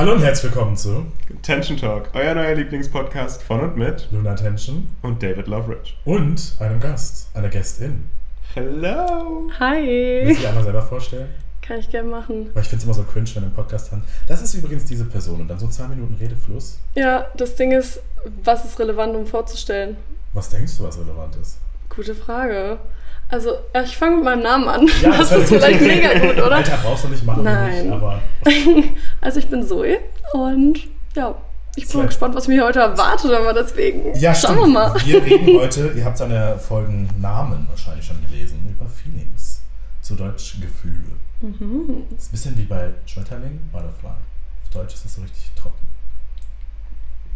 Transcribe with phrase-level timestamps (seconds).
[0.00, 1.04] Hallo und herzlich willkommen zu
[1.42, 5.92] Tension Talk, euer neuer Lieblingspodcast von und mit Luna Tension und David Loveridge.
[6.06, 8.08] und einem Gast, einer Gästin.
[8.54, 9.42] Hello!
[9.46, 10.22] Willst Hi.
[10.22, 11.28] du dich einmal selber vorstellen?
[11.60, 12.48] Kann ich gerne machen.
[12.54, 14.02] Weil ich finde es immer so cringe, wenn einen Podcast haben.
[14.26, 16.78] Das ist übrigens diese Person und dann so zwei Minuten Redefluss.
[16.94, 18.00] Ja, das Ding ist,
[18.42, 19.98] was ist relevant, um vorzustellen?
[20.32, 21.58] Was denkst du, was relevant ist?
[21.94, 22.78] Gute Frage.
[23.30, 24.88] Also, ja, ich fange mit meinem Namen an.
[25.02, 26.56] Ja, das das ist vielleicht mega gut, oder?
[26.56, 27.86] Alter, brauchst du nicht machen, Nein.
[27.86, 28.20] Nicht, aber
[29.20, 29.98] Also, ich bin Zoe
[30.32, 30.80] und
[31.14, 31.34] ja,
[31.76, 34.66] ich bin mal gespannt, was mich heute erwartet, aber deswegen ja, schauen stimmt.
[34.66, 34.94] wir mal.
[35.04, 39.60] Wir reden heute, ihr habt seine Folgen Namen wahrscheinlich schon gelesen, über Feelings.
[40.02, 41.16] Zu Deutsch Gefühle.
[41.40, 42.04] Mhm.
[42.10, 44.08] Das ist ein bisschen wie bei Schmetterling, Butterfly.
[44.10, 45.89] Auf Deutsch ist das so richtig trocken.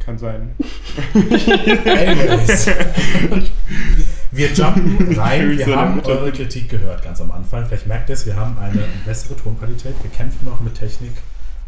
[0.05, 0.55] Kann sein.
[1.15, 2.67] Anyways.
[4.31, 5.57] Wir jumpen rein.
[5.57, 7.67] Wir haben eure Kritik gehört ganz am Anfang.
[7.67, 9.95] Vielleicht merkt ihr es, wir haben eine bessere Tonqualität.
[10.03, 11.13] Wir kämpfen noch mit Technik.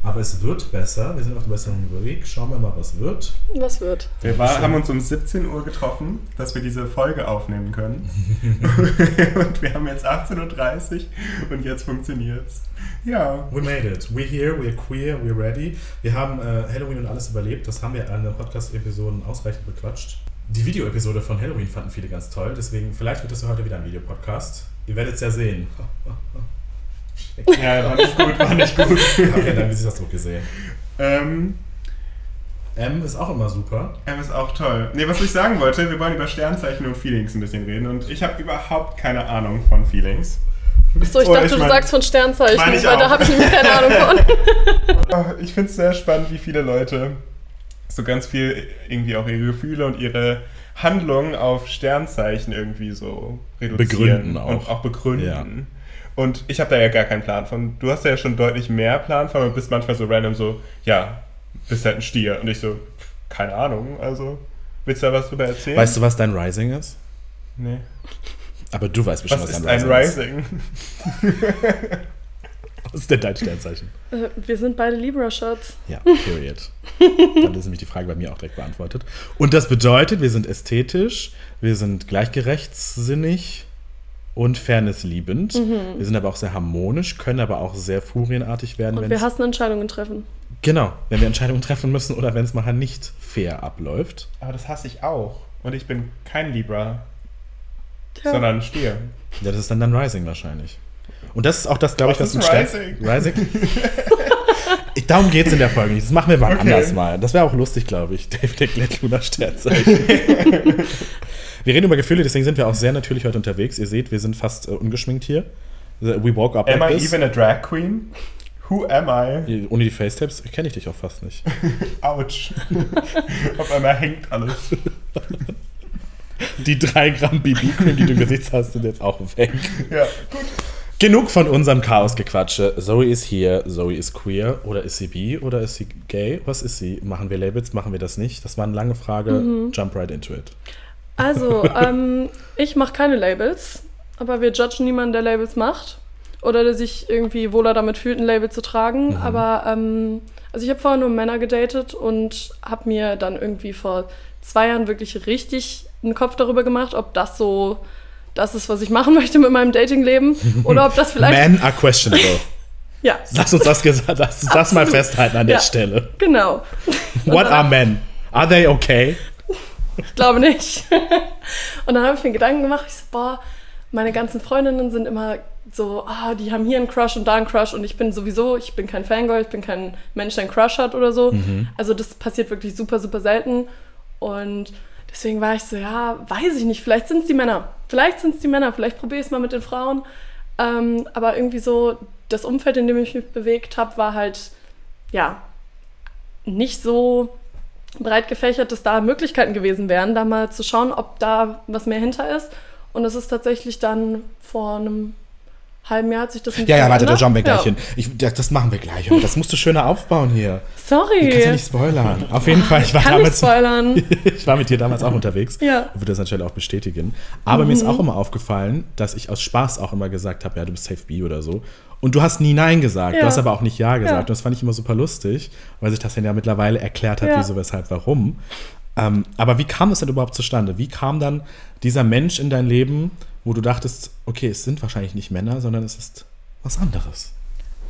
[0.06, 1.16] Aber es wird besser.
[1.16, 2.26] Wir sind auf dem besseren Weg.
[2.26, 3.34] Schauen wir mal, was wird.
[3.56, 4.08] Was wird?
[4.22, 8.08] Wir war, haben uns um 17 Uhr getroffen, dass wir diese Folge aufnehmen können.
[9.34, 12.62] und wir haben jetzt 18.30 Uhr und jetzt funktioniert's.
[13.04, 13.48] Ja.
[13.50, 14.08] We made it.
[14.14, 15.76] We're here, we're queer, we're ready.
[16.02, 17.66] Wir haben äh, Halloween und alles überlebt.
[17.66, 20.18] Das haben wir in den Podcast-Episoden ausreichend bequatscht.
[20.48, 22.54] Die Video-Episode von Halloween fanden viele ganz toll.
[22.56, 24.66] Deswegen, vielleicht wird das ja heute wieder ein Videopodcast.
[24.86, 25.66] Ihr werdet es ja sehen.
[27.62, 28.86] Ja, war nicht gut, war nicht gut.
[28.88, 30.42] Habt ihr deinen Gesichtsausdruck gesehen?
[30.98, 31.58] ähm,
[32.76, 33.94] M ist auch immer super.
[34.04, 34.90] M ist auch toll.
[34.94, 38.08] Nee, was ich sagen wollte, wir wollen über Sternzeichen und Feelings ein bisschen reden und
[38.10, 40.38] ich habe überhaupt keine Ahnung von Feelings.
[41.00, 43.10] Achso, ich Oh, dachte, ich du mein- sagst von Sternzeichen, weil da auch.
[43.10, 45.14] habe ich nämlich keine Ahnung von.
[45.14, 47.12] Ah, Ich finde es sehr spannend, wie viele Leute
[47.88, 50.42] so ganz viel irgendwie auch ihre Gefühle und ihre
[50.74, 53.88] Handlungen auf Sternzeichen irgendwie so reduzieren.
[53.88, 54.48] Begründen auch.
[54.48, 55.26] Und auch begründen.
[55.26, 55.44] Ja.
[56.16, 57.78] Und ich habe da ja gar keinen Plan von.
[57.78, 61.22] Du hast ja schon deutlich mehr Plan von und bist manchmal so random so, ja,
[61.68, 62.40] bist halt ein Stier.
[62.40, 62.80] Und ich so,
[63.28, 64.38] keine Ahnung, also,
[64.86, 65.76] willst du da was drüber erzählen?
[65.76, 66.96] Weißt du, was dein Rising ist?
[67.56, 67.78] Nee.
[68.72, 70.44] Aber du weißt bestimmt, Was was, ist dein ein Rising Rising?
[71.22, 71.36] ist.
[72.92, 73.88] Was ist denn dein Sternzeichen?
[74.12, 75.76] Äh, Wir sind beide Libra-Shots.
[75.88, 76.70] Ja, period.
[77.00, 79.04] Dann ist nämlich die Frage bei mir auch direkt beantwortet.
[79.38, 83.65] Und das bedeutet, wir sind ästhetisch, wir sind gleichgerechtssinnig
[84.36, 85.54] und fairnessliebend.
[85.54, 89.20] Wir sind aber auch sehr harmonisch, können aber auch sehr furienartig werden, Und wenn wir
[89.20, 90.24] hassen Entscheidungen treffen.
[90.62, 94.28] genau, wenn wir Entscheidungen treffen müssen oder wenn es mal nicht fair abläuft.
[94.40, 95.40] Aber das hasse ich auch.
[95.64, 97.00] Und ich bin kein Libra,
[98.14, 98.30] Tja.
[98.30, 98.98] sondern ein Stier.
[99.40, 100.78] Ja, das ist dann dein Rising wahrscheinlich.
[101.34, 103.48] Und das ist auch das, glaube ich, Was ein Rising?
[104.94, 106.06] Ich, darum geht es in der Folge nicht.
[106.06, 106.72] Das machen wir mal Okay.
[106.72, 107.18] anders mal.
[107.18, 108.28] Das wäre auch lustig, glaube ich.
[108.30, 109.98] David erklärt Luna Sternzeichen.
[111.66, 113.78] wir reden über Gefühle, deswegen sind wir auch sehr natürlich heute unterwegs.
[113.78, 115.44] Ihr seht, wir sind fast äh, ungeschminkt hier.
[116.00, 117.12] We walk up Am like I this.
[117.12, 118.12] even a drag queen?
[118.68, 119.66] Who am I?
[119.68, 121.42] Ohne die Facetaps kenne ich dich auch fast nicht.
[122.02, 122.52] Autsch.
[123.58, 124.54] Auf einmal hängt alles.
[126.58, 129.52] Die drei Gramm BB-Cream, die du im Gesicht hast, sind jetzt auch weg.
[129.90, 130.44] Ja, gut.
[131.00, 132.74] Genug von unserem Chaosgequatsche.
[132.78, 134.60] Zoe ist hier, Zoe ist queer.
[134.64, 136.40] Oder ist sie bi oder ist sie gay?
[136.44, 137.00] Was ist sie?
[137.02, 138.44] Machen wir Labels, machen wir das nicht?
[138.44, 139.32] Das war eine lange Frage.
[139.32, 139.72] Mhm.
[139.72, 140.52] Jump right into it.
[141.16, 143.82] Also, ähm, ich mache keine Labels,
[144.18, 145.98] aber wir judgen niemanden, der Labels macht.
[146.42, 149.10] Oder der sich irgendwie wohler damit fühlt, ein Label zu tragen.
[149.10, 149.16] Mhm.
[149.22, 150.20] Aber, ähm,
[150.52, 154.08] also ich habe vorher nur Männer gedatet und habe mir dann irgendwie vor
[154.42, 157.78] zwei Jahren wirklich richtig einen Kopf darüber gemacht, ob das so
[158.34, 160.36] das ist, was ich machen möchte mit meinem Datingleben.
[160.64, 161.36] Oder ob das vielleicht.
[161.36, 162.38] Men are questionable.
[163.02, 165.62] Ja, Lass uns das, lass uns das mal festhalten an der Ja.
[165.62, 166.08] Stelle.
[166.18, 166.62] genau.
[167.26, 168.00] What are men?
[168.32, 169.16] Are they okay?
[169.96, 170.84] Ich glaube nicht.
[171.86, 173.40] Und dann habe ich mir Gedanken gemacht, ich so, boah,
[173.92, 175.38] meine ganzen Freundinnen sind immer
[175.72, 178.56] so, ah, die haben hier einen Crush und da einen Crush und ich bin sowieso,
[178.56, 181.32] ich bin kein Fangirl, ich bin kein Mensch, der einen Crush hat oder so.
[181.76, 183.66] Also das passiert wirklich super, super selten.
[184.18, 184.72] Und
[185.10, 187.68] deswegen war ich so, ja, weiß ich nicht, vielleicht sind es die Männer.
[187.88, 190.04] Vielleicht sind es die Männer, vielleicht probiere ich es mal mit den Frauen.
[190.58, 194.50] Ähm, aber irgendwie so, das Umfeld, in dem ich mich bewegt habe, war halt,
[195.12, 195.42] ja,
[196.44, 197.36] nicht so
[198.04, 201.98] breit gefächert, dass da Möglichkeiten gewesen wären, da mal zu schauen, ob da was mehr
[202.00, 202.48] hinter ist.
[202.92, 205.14] Und es ist tatsächlich dann vor einem
[205.88, 207.64] halben Jahr hat sich das Ja, ja, warte, da jumpen wir gleich Ja.
[207.64, 207.76] hin.
[207.94, 209.10] Ich, das, das machen wir gleich.
[209.10, 210.60] aber Das musst du schöner aufbauen hier.
[210.84, 211.20] Sorry.
[211.20, 212.24] Du kannst ja nicht spoilern.
[212.30, 214.02] Auf jeden Fall, ich war, Kann damals, spoilern.
[214.24, 215.58] ich war mit dir damals auch unterwegs.
[215.60, 215.86] Ja.
[215.94, 217.14] Ich würde das natürlich auch bestätigen.
[217.44, 220.64] Aber mir ist auch immer aufgefallen, dass ich aus Spaß auch immer gesagt habe, ja,
[220.64, 221.62] du bist Safe B oder so.
[222.00, 223.14] Und du hast nie Nein gesagt.
[223.16, 223.26] Du Ja.
[223.26, 224.14] hast aber auch nicht Ja gesagt.
[224.14, 224.20] Ja.
[224.20, 225.50] Und das fand ich immer super lustig,
[225.80, 227.38] weil sich das ja mittlerweile erklärt hat, Ja.
[227.38, 228.36] wieso, weshalb, warum.
[228.96, 230.78] Ähm, aber wie kam es denn überhaupt zustande?
[230.78, 231.42] Wie kam dann
[231.82, 233.10] dieser Mensch in dein Leben,
[233.44, 236.24] wo du dachtest, okay, es sind wahrscheinlich nicht Männer, sondern es ist
[236.62, 237.32] was anderes?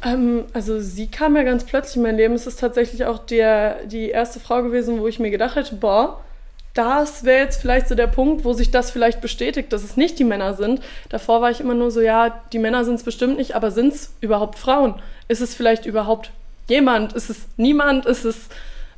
[0.03, 2.35] Ähm, also sie kam ja ganz plötzlich in mein Leben.
[2.35, 6.21] Es ist tatsächlich auch der, die erste Frau gewesen, wo ich mir gedacht hätte, boah,
[6.77, 10.19] das wäre jetzt vielleicht so der Punkt, wo sich das vielleicht bestätigt, dass es nicht
[10.19, 10.81] die Männer sind.
[11.09, 13.95] Davor war ich immer nur so, ja, die Männer sind es bestimmt nicht, aber sind
[13.95, 14.95] es überhaupt Frauen?
[15.29, 16.31] Ist es vielleicht überhaupt
[16.69, 17.13] jemand?
[17.15, 18.05] Ist es niemand?
[18.07, 18.37] Ist es,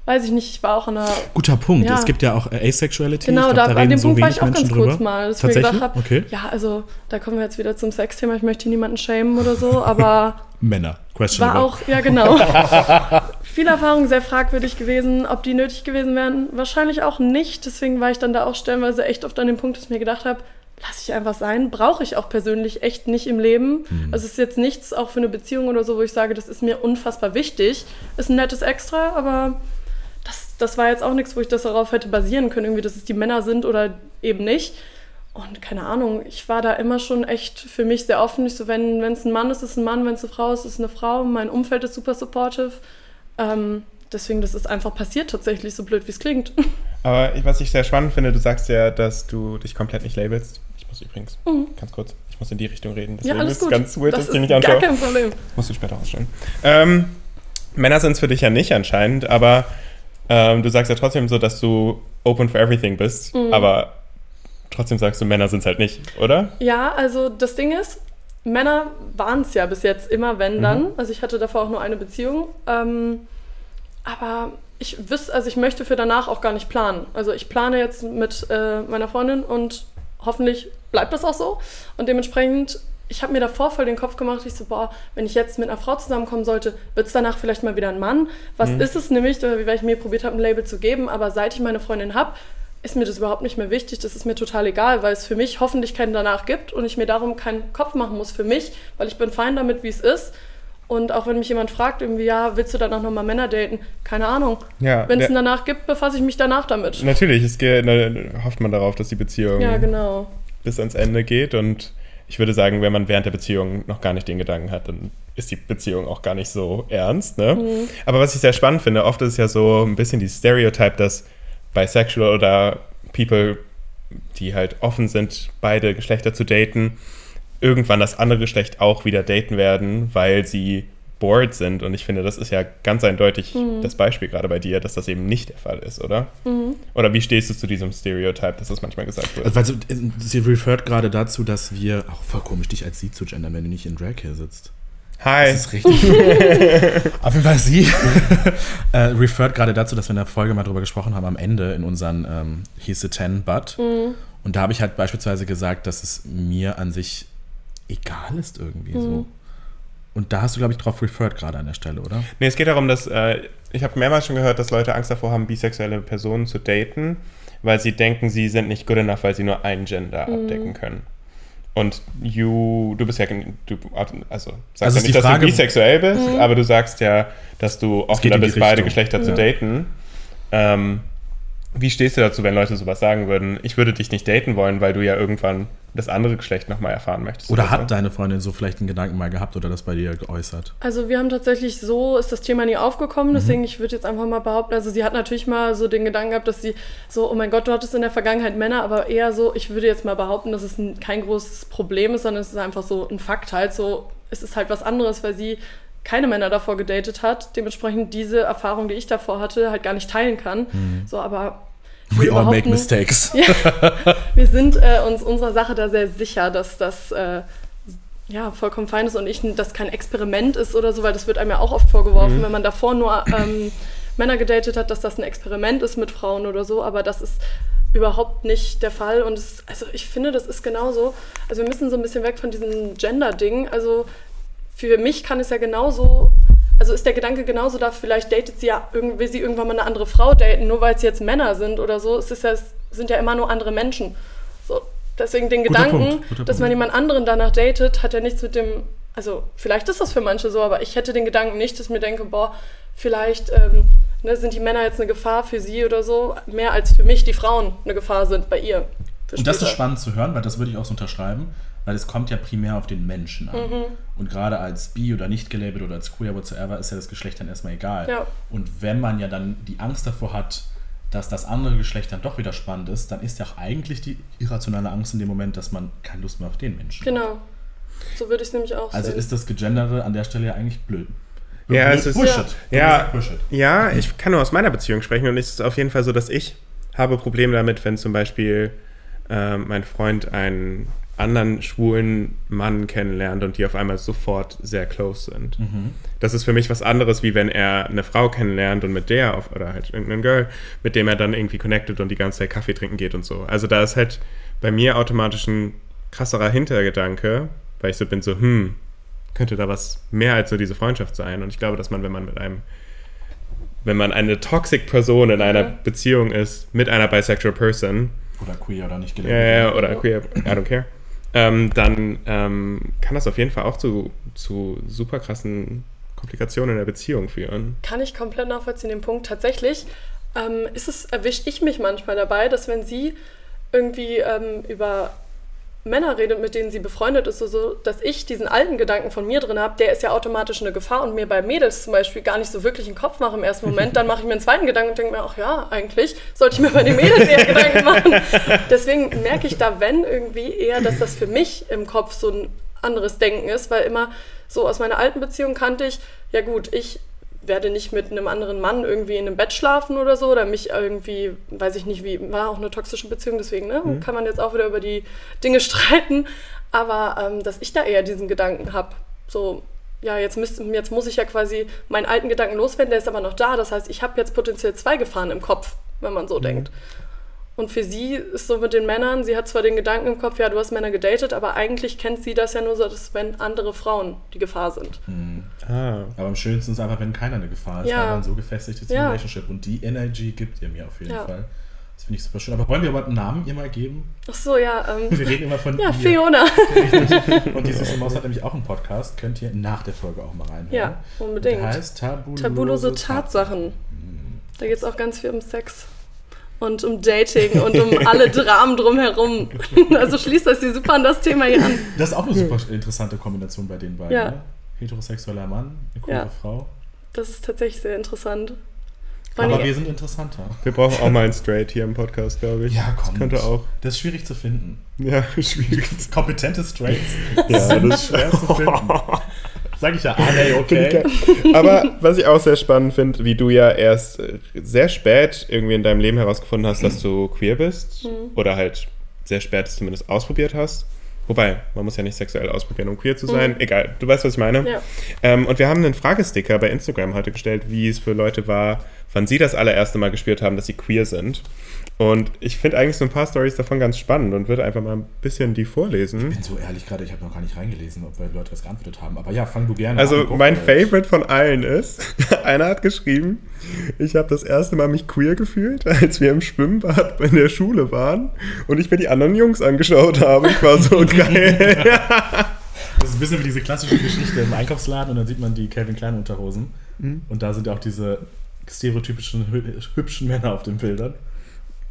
[0.06, 1.08] weiß ich nicht, ich war auch in einer...
[1.34, 1.88] Guter Punkt.
[1.88, 1.94] Ja.
[1.94, 3.26] Es gibt ja auch äh, Asexuality.
[3.26, 4.90] Genau, Ich glaub, da, an reden dem so Punkt war ich auch ganz Menschen kurz
[4.94, 5.04] drüber.
[5.04, 6.24] mal, dass ich mir gedacht habe, Okay.
[6.30, 9.84] ja, also da kommen wir jetzt wieder zum Sexthema, ich möchte niemanden schämen oder so,
[9.84, 10.98] aber Männer.
[11.14, 11.60] Questionable.
[11.62, 12.38] war auch, ja genau.
[13.58, 15.26] Viel Erfahrung, sehr fragwürdig gewesen.
[15.26, 17.66] Ob die nötig gewesen wären, wahrscheinlich auch nicht.
[17.66, 19.98] Deswegen war ich dann da auch stellenweise echt oft an dem Punkt, dass ich mir
[19.98, 20.44] gedacht habe,
[20.80, 21.68] lasse ich einfach sein.
[21.68, 23.84] Brauche ich auch persönlich echt nicht im Leben.
[23.90, 24.10] Mhm.
[24.12, 26.48] Also es ist jetzt nichts auch für eine Beziehung oder so, wo ich sage, das
[26.48, 27.84] ist mir unfassbar wichtig.
[28.16, 29.60] Ist ein nettes Extra, aber
[30.22, 32.94] das, das war jetzt auch nichts, wo ich das darauf hätte basieren können, irgendwie, dass
[32.94, 34.76] es die Männer sind oder eben nicht.
[35.34, 38.46] Und keine Ahnung, ich war da immer schon echt für mich sehr offen.
[38.46, 40.52] Ich so, wenn es ein Mann ist, ist es ein Mann, wenn es eine Frau
[40.52, 41.24] ist, ist es eine Frau.
[41.24, 42.70] Mein Umfeld ist super supportive.
[43.38, 43.82] Ähm,
[44.12, 46.52] deswegen, das ist einfach passiert tatsächlich, so blöd wie es klingt.
[47.02, 50.60] Aber was ich sehr spannend finde, du sagst ja, dass du dich komplett nicht labelst.
[50.76, 51.38] Ich muss übrigens,
[51.78, 53.12] ganz kurz, ich muss in die Richtung reden.
[53.14, 53.18] Mhm.
[53.18, 53.70] ja, Deswegen alles ist gut.
[53.70, 54.78] ganz weird, das dass ich ist nicht gar anschaue.
[54.80, 55.30] kein Problem.
[55.56, 56.26] Musst du später ausstellen.
[56.64, 57.04] Ähm,
[57.76, 59.64] Männer sind es für dich ja nicht anscheinend, aber
[60.28, 63.52] ähm, du sagst ja trotzdem so, dass du open for everything bist, Mhm.
[63.52, 63.92] aber
[64.70, 66.52] trotzdem sagst du, Männer sind es halt nicht, oder?
[66.58, 68.00] Ja, also das Ding ist,
[68.44, 70.92] Männer waren es ja bis jetzt immer, wenn dann.
[70.96, 72.48] Also ich hatte davor auch nur eine Beziehung.
[72.66, 73.26] Ähm,
[74.04, 77.06] aber ich wüsste, also ich möchte für danach auch gar nicht planen.
[77.14, 79.86] Also ich plane jetzt mit äh, meiner Freundin und
[80.24, 81.58] hoffentlich bleibt das auch so.
[81.96, 85.34] Und dementsprechend, ich habe mir davor voll den Kopf gemacht, ich so, boah, wenn ich
[85.34, 88.28] jetzt mit einer Frau zusammenkommen sollte, wird es danach vielleicht mal wieder ein Mann.
[88.56, 91.54] Was ist es nämlich, weil ich mir probiert habe, ein Label zu geben, aber seit
[91.54, 92.32] ich meine Freundin habe,
[92.82, 93.98] ist mir das überhaupt nicht mehr wichtig.
[93.98, 96.96] Das ist mir total egal, weil es für mich hoffentlich keinen danach gibt und ich
[96.96, 100.00] mir darum keinen Kopf machen muss für mich, weil ich bin fein damit, wie es
[100.00, 100.32] ist.
[100.86, 103.80] Und auch wenn mich jemand fragt, irgendwie, ja, willst du danach nochmal Männer daten?
[104.04, 104.56] Keine Ahnung.
[104.80, 107.02] Ja, Wenn es einen danach gibt, befasse ich mich danach damit.
[107.02, 110.28] Natürlich, es geht, ne, hofft man darauf, dass die Beziehung Ja, genau.
[110.64, 111.92] bis ans Ende geht und
[112.26, 115.10] ich würde sagen, wenn man während der Beziehung noch gar nicht den Gedanken hat, dann
[115.34, 117.36] ist die Beziehung auch gar nicht so ernst.
[117.38, 117.54] Ne?
[117.54, 117.88] Mhm.
[118.06, 120.96] Aber was ich sehr spannend finde, oft ist es ja so ein bisschen die Stereotype,
[120.96, 121.24] dass
[121.80, 122.80] bisexual oder
[123.12, 123.58] People,
[124.38, 126.98] die halt offen sind, beide Geschlechter zu daten,
[127.60, 130.84] irgendwann das andere Geschlecht auch wieder daten werden, weil sie
[131.18, 131.82] bored sind.
[131.82, 133.82] Und ich finde, das ist ja ganz eindeutig Mhm.
[133.82, 136.28] das Beispiel gerade bei dir, dass das eben nicht der Fall ist, oder?
[136.94, 139.44] Oder wie stehst du zu diesem Stereotype, dass das manchmal gesagt wird?
[139.56, 142.04] Also, weil sie, refert gerade dazu, dass wir.
[142.08, 144.72] Auch voll komisch, dich als sie zu gendern, wenn du nicht in Drag hier sitzt.
[145.24, 145.52] Hi.
[145.52, 146.04] Das ist richtig.
[147.22, 147.88] Auf jeden Fall sie
[148.92, 151.72] äh, refert gerade dazu, dass wir in der Folge mal drüber gesprochen haben, am Ende
[151.72, 153.76] in unseren ähm, He's a 10 But.
[153.78, 157.26] Und da habe ich halt beispielsweise gesagt, dass es mir an sich
[157.88, 159.26] egal ist irgendwie so.
[160.14, 162.24] Und da hast du, glaube ich, drauf refert gerade an der Stelle, oder?
[162.40, 163.42] Nee, es geht darum, dass äh,
[163.72, 167.18] ich habe mehrmals schon gehört, dass Leute Angst davor haben, bisexuelle Personen zu daten,
[167.62, 171.02] weil sie denken, sie sind nicht good enough, weil sie nur ein Gender abdecken können.
[171.78, 173.78] Und you, du bist ja, du,
[174.28, 177.28] also sagst Also ja nicht, dass Frage- du bisexuell bist, aber du sagst ja,
[177.58, 178.84] dass du offener die bist, beide Richtung.
[178.86, 179.86] Geschlechter zu daten.
[180.50, 181.00] Ähm,
[181.74, 183.60] wie stehst du dazu, wenn Leute sowas sagen würden?
[183.62, 185.68] Ich würde dich nicht daten wollen, weil du ja irgendwann
[185.98, 187.50] das andere Geschlecht nochmal erfahren möchtest.
[187.50, 187.70] Oder so?
[187.70, 190.74] hat deine Freundin so vielleicht einen Gedanken mal gehabt oder das bei dir geäußert?
[190.80, 194.26] Also wir haben tatsächlich so, ist das Thema nie aufgekommen, deswegen ich würde jetzt einfach
[194.26, 196.74] mal behaupten, also sie hat natürlich mal so den Gedanken gehabt, dass sie
[197.08, 199.86] so, oh mein Gott, du hattest in der Vergangenheit Männer, aber eher so, ich würde
[199.86, 203.08] jetzt mal behaupten, dass es ein, kein großes Problem ist, sondern es ist einfach so
[203.08, 205.58] ein Fakt halt, so, es ist halt was anderes, weil sie
[206.04, 210.08] keine Männer davor gedatet hat, dementsprechend diese Erfahrung, die ich davor hatte, halt gar nicht
[210.08, 210.66] teilen kann.
[211.06, 211.67] So, aber
[212.10, 213.32] We wir all make mistakes.
[214.34, 217.42] wir sind äh, uns unserer Sache da sehr sicher, dass das äh,
[218.28, 221.38] ja vollkommen fein ist und ich, das kein Experiment ist oder so, weil das wird
[221.38, 223.72] einem ja auch oft vorgeworfen, wenn man davor nur ähm,
[224.16, 227.40] Männer gedatet hat, dass das ein Experiment ist mit Frauen oder so, aber das ist
[227.94, 231.14] überhaupt nicht der Fall und es, also ich finde, das ist genauso,
[231.48, 234.04] also wir müssen so ein bisschen weg von diesem Gender-Ding, also
[234.76, 236.30] für mich kann es ja genauso,
[236.78, 239.78] also ist der Gedanke genauso da, vielleicht datet sie ja, irgendwie, will sie irgendwann mal
[239.78, 242.16] eine andere Frau daten, nur weil es jetzt Männer sind oder so.
[242.18, 244.14] Es ist ja, es sind ja immer nur andere Menschen.
[244.66, 244.82] So,
[245.18, 248.54] deswegen den Guter Gedanken, Punkt, dass man jemand anderen danach datet, hat ja nichts mit
[248.54, 251.86] dem, also vielleicht ist das für manche so, aber ich hätte den Gedanken nicht, dass
[251.86, 252.54] ich mir denke, boah,
[252.94, 253.84] vielleicht ähm,
[254.22, 257.24] ne, sind die Männer jetzt eine Gefahr für sie oder so, mehr als für mich
[257.24, 258.86] die Frauen eine Gefahr sind bei ihr.
[259.36, 261.54] Und das ist spannend zu hören, weil das würde ich auch so unterschreiben,
[261.88, 263.56] weil es kommt ja primär auf den Menschen an.
[263.70, 263.84] Mhm.
[264.16, 267.40] Und gerade als bi oder nicht gelabelt oder als queer whatsoever ist ja das Geschlecht
[267.40, 268.06] dann erstmal egal.
[268.10, 268.26] Ja.
[268.50, 270.64] Und wenn man ja dann die Angst davor hat,
[271.10, 274.18] dass das andere Geschlecht dann doch wieder spannend ist, dann ist ja auch eigentlich die
[274.38, 277.14] irrationale Angst in dem Moment, dass man keine Lust mehr auf den Menschen hat.
[277.14, 277.38] Genau.
[278.18, 279.18] So würde ich es nämlich auch Also sehen.
[279.18, 281.08] ist das Gegendere an der Stelle ja eigentlich blöd.
[281.68, 282.54] Ja, Blöd- es ist- Bullshit.
[282.70, 283.04] Ja.
[283.10, 283.38] Bullshit.
[283.48, 286.12] Ja, ich kann nur aus meiner Beziehung sprechen und es ist auf jeden Fall so,
[286.12, 286.56] dass ich
[286.98, 288.72] habe Probleme damit, wenn zum Beispiel
[289.30, 295.30] ähm, mein Freund einen anderen schwulen Mann kennenlernt und die auf einmal sofort sehr close
[295.32, 295.58] sind.
[296.20, 299.36] Das ist für mich was anderes, wie wenn er eine Frau kennenlernt und mit der
[299.36, 300.48] auf, oder halt irgendeinen Girl,
[300.82, 303.44] mit dem er dann irgendwie connected und die ganze Zeit Kaffee trinken geht und so.
[303.48, 304.20] Also da ist halt
[304.60, 305.74] bei mir automatisch ein
[306.10, 307.48] krasserer Hintergedanke,
[307.80, 308.74] weil ich so bin so, hm,
[309.34, 311.42] könnte da was mehr als nur diese Freundschaft sein.
[311.42, 312.62] Und ich glaube, dass man, wenn man mit einem,
[313.84, 315.72] wenn man eine toxic Person in einer Mhm.
[315.84, 318.10] Beziehung ist, mit einer bisexual Person,
[318.42, 319.48] Oder queer oder nicht ja, gelabelt.
[319.56, 320.84] ja, oder queer, I don't care,
[321.34, 325.84] ähm, dann ähm, kann das auf jeden Fall auch zu, zu super krassen
[326.16, 327.76] Komplikationen in der Beziehung führen.
[327.82, 329.26] Kann ich komplett nachvollziehen, den Punkt.
[329.26, 329.86] Tatsächlich
[330.34, 333.14] ähm, ist es, erwische ich mich manchmal dabei, dass wenn sie
[333.72, 335.10] irgendwie ähm, über
[335.84, 339.40] Männer redet, mit denen sie befreundet ist, so, dass ich diesen alten Gedanken von mir
[339.40, 342.36] drin habe, der ist ja automatisch eine Gefahr und mir bei Mädels zum Beispiel gar
[342.38, 344.66] nicht so wirklich einen Kopf mache im ersten Moment, dann mache ich mir einen zweiten
[344.66, 347.84] Gedanken und denke mir, ach ja, eigentlich sollte ich mir bei den Mädels eher Gedanken
[347.84, 348.20] machen.
[348.70, 352.48] Deswegen merke ich da, wenn irgendwie eher, dass das für mich im Kopf so ein
[352.82, 354.10] anderes Denken ist, weil immer
[354.46, 355.98] so aus meiner alten Beziehung kannte ich,
[356.32, 357.00] ja gut, ich
[357.48, 360.70] werde nicht mit einem anderen Mann irgendwie in einem Bett schlafen oder so oder mich
[360.70, 364.40] irgendwie, weiß ich nicht, wie, war auch eine toxische Beziehung, deswegen ne, kann man jetzt
[364.40, 365.04] auch wieder über die
[365.42, 366.26] Dinge streiten,
[366.70, 368.94] aber ähm, dass ich da eher diesen Gedanken habe,
[369.26, 369.62] so,
[370.00, 373.20] ja, jetzt, müsst, jetzt muss ich ja quasi meinen alten Gedanken loswerden, der ist aber
[373.20, 376.38] noch da, das heißt, ich habe jetzt potenziell zwei Gefahren im Kopf, wenn man so
[376.38, 376.70] denkt.
[377.58, 380.38] Und für sie ist so mit den Männern, sie hat zwar den Gedanken im Kopf,
[380.38, 383.40] ja, du hast Männer gedatet, aber eigentlich kennt sie das ja nur so, dass wenn
[383.40, 385.00] andere Frauen die Gefahr sind.
[385.68, 386.04] Ah.
[386.16, 387.98] Aber am schönsten ist einfach, wenn keiner eine Gefahr ist, Ja.
[388.04, 389.00] weil man so gefestigt ist Ja.
[389.00, 389.50] im Relationship.
[389.50, 391.24] Und die Energy gibt ihr mir auf jeden Ja.
[391.24, 391.46] Fall.
[391.96, 392.54] Das finde ich super schön.
[392.54, 394.08] Aber wollen wir aber einen Namen ihr mal geben?
[394.30, 395.94] Ach so, ja, ähm, Wir reden immer von ja, ihr.
[395.94, 396.44] Fiona.
[397.54, 399.16] Und die Süße Maus hat nämlich auch einen Podcast.
[399.18, 400.72] Könnt ihr nach der Folge auch mal reinhören.
[400.72, 401.58] Ja, unbedingt.
[401.60, 403.72] Der heißt Tabulose, Tabulose Tatsachen.
[404.60, 405.86] Da geht es auch ganz viel um Sex
[406.60, 409.48] und um Dating und um alle Dramen drumherum.
[409.96, 411.78] Also schließt das sie super an das Thema hier an.
[411.96, 414.12] Das ist auch eine super interessante Kombination bei den beiden.
[414.12, 414.30] Ja.
[414.30, 414.42] Ne?
[414.80, 416.30] Heterosexueller Mann, eine coole Ja.
[416.40, 416.66] Frau.
[417.12, 418.52] Das ist tatsächlich sehr interessant.
[419.34, 420.44] Vor Aber wir sind interessanter.
[420.64, 422.74] Wir brauchen auch mal einen Straight hier im Podcast, glaube ich.
[422.74, 423.10] Ja, komm.
[423.10, 423.64] Das könnte auch.
[423.80, 424.80] Das ist schwierig zu finden.
[424.98, 425.88] Ja, schwierig.
[426.12, 427.12] Kompetente Straights
[427.48, 428.72] Ja, das- schwer zu finden.
[429.80, 431.02] Sag ich ja, ah, nee, okay.
[431.54, 435.74] Aber was ich auch sehr spannend finde, wie du ja erst äh, sehr spät irgendwie
[435.74, 438.04] in deinem Leben herausgefunden hast, dass du queer bist.
[438.04, 438.32] Mhm.
[438.34, 438.88] Oder halt
[439.24, 440.86] sehr spät es zumindest ausprobiert hast.
[441.28, 443.56] Wobei, man muss ja nicht sexuell ausprobieren, um queer zu sein.
[443.60, 444.62] Egal, du weißt, was ich meine.
[444.62, 444.66] Mhm.
[444.66, 444.82] Ja.
[445.22, 448.84] Ähm, und wir haben einen Fragesticker bei Instagram heute gestellt, wie es für Leute war,
[449.12, 451.42] wann sie das allererste Mal gespürt haben, dass sie queer sind.
[451.98, 454.92] Und ich finde eigentlich so ein paar Stories davon ganz spannend und würde einfach mal
[454.98, 456.28] ein bisschen die vorlesen.
[456.28, 458.62] Ich bin so ehrlich gerade, ich habe noch gar nicht reingelesen, ob wir Leute was
[458.62, 459.18] geantwortet haben.
[459.18, 460.26] Aber ja, fang du gerne Also an.
[460.28, 460.54] Go mein.
[460.54, 462.00] Favorite von allen ist,
[462.44, 463.38] einer hat geschrieben,
[463.98, 467.90] ich habe das erste Mal mich queer gefühlt, als wir im Schwimmbad in der Schule
[467.90, 468.30] waren
[468.68, 470.50] und ich mir die anderen Jungs angeschaut habe.
[470.50, 471.84] Ich war so geil.
[473.00, 475.66] Das ist ein bisschen wie diese klassische Geschichte im Einkaufsladen und dann sieht man die
[475.68, 476.68] Calvin Klein Unterhosen.
[476.98, 477.22] Mhm.
[477.28, 478.18] Und da sind ja auch diese
[478.70, 481.14] stereotypischen hü- hübschen Männer auf den Bildern.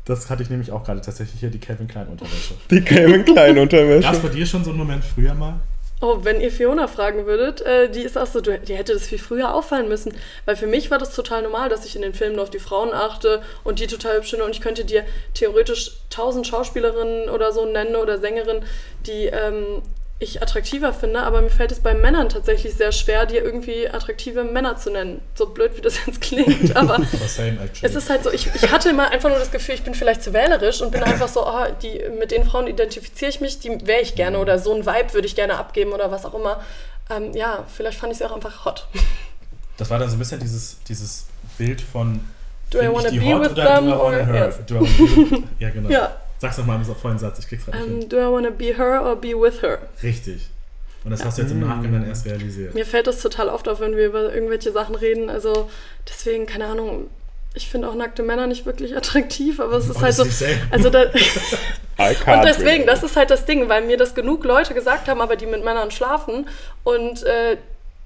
[0.07, 2.53] Das hatte ich nämlich auch gerade tatsächlich hier, die Calvin Klein Unterwäsche.
[2.71, 4.19] Die Calvin Klein Gab es Unterwäsche.
[4.21, 5.59] bei dir schon so einen Moment früher mal?
[5.99, 9.17] Oh, wenn ihr Fiona fragen würdet, äh, die ist auch so, die hätte das viel
[9.17, 10.13] früher auffallen müssen.
[10.45, 12.59] Weil für mich war das total normal, dass ich in den Filmen nur auf die
[12.59, 14.45] Frauen achte und die total hübsch finde.
[14.45, 18.63] Und ich könnte dir theoretisch tausend Schauspielerinnen oder so nennen oder Sängerinnen,
[19.07, 19.81] die ähm,
[20.19, 21.21] ich attraktiver finde.
[21.21, 25.21] Aber mir fällt es bei Männern tatsächlich sehr schwer, dir irgendwie attraktive Männer zu nennen.
[25.35, 26.75] So blöd, wie das jetzt klingt.
[26.75, 26.99] Aber
[27.81, 30.23] es ist halt so, ich, ich hatte immer einfach nur das Gefühl, ich bin vielleicht
[30.23, 33.85] zu wählerisch und bin einfach so, oh, die, mit den Frauen identifiziere ich mich, die
[33.85, 36.61] wäre ich gerne oder so ein Vibe würde ich gerne abgeben oder was auch immer.
[37.09, 38.87] Ähm, ja, vielleicht fand ich sie auch einfach hot.
[39.77, 42.19] das war dann so ein bisschen dieses, dieses Bild von
[42.69, 44.59] Do I wanna die be with them do I wanna or- yes.
[45.59, 45.89] Ja, genau.
[45.89, 46.17] Ja.
[46.39, 49.01] Sag's nochmal im vollen Satz, ich krieg's gerade nicht Ähm, do I wanna be her
[49.03, 49.79] or be with her?
[49.99, 50.09] hin.
[50.09, 50.49] Richtig.
[51.03, 52.73] Und das hast du jetzt im Nachgang dann erst realisiert.
[52.73, 55.29] Mir fällt das total oft auf, wenn wir über irgendwelche Sachen reden.
[55.29, 55.69] Also
[56.07, 57.09] deswegen, keine Ahnung,
[57.53, 60.23] ich finde auch nackte Männer nicht wirklich attraktiv, aber es ist halt so.
[60.25, 60.57] Same.
[60.69, 61.05] Also da,
[61.99, 65.35] Und deswegen, das ist halt das Ding, weil mir das genug Leute gesagt haben, aber
[65.35, 66.47] die mit Männern schlafen
[66.83, 67.57] und äh,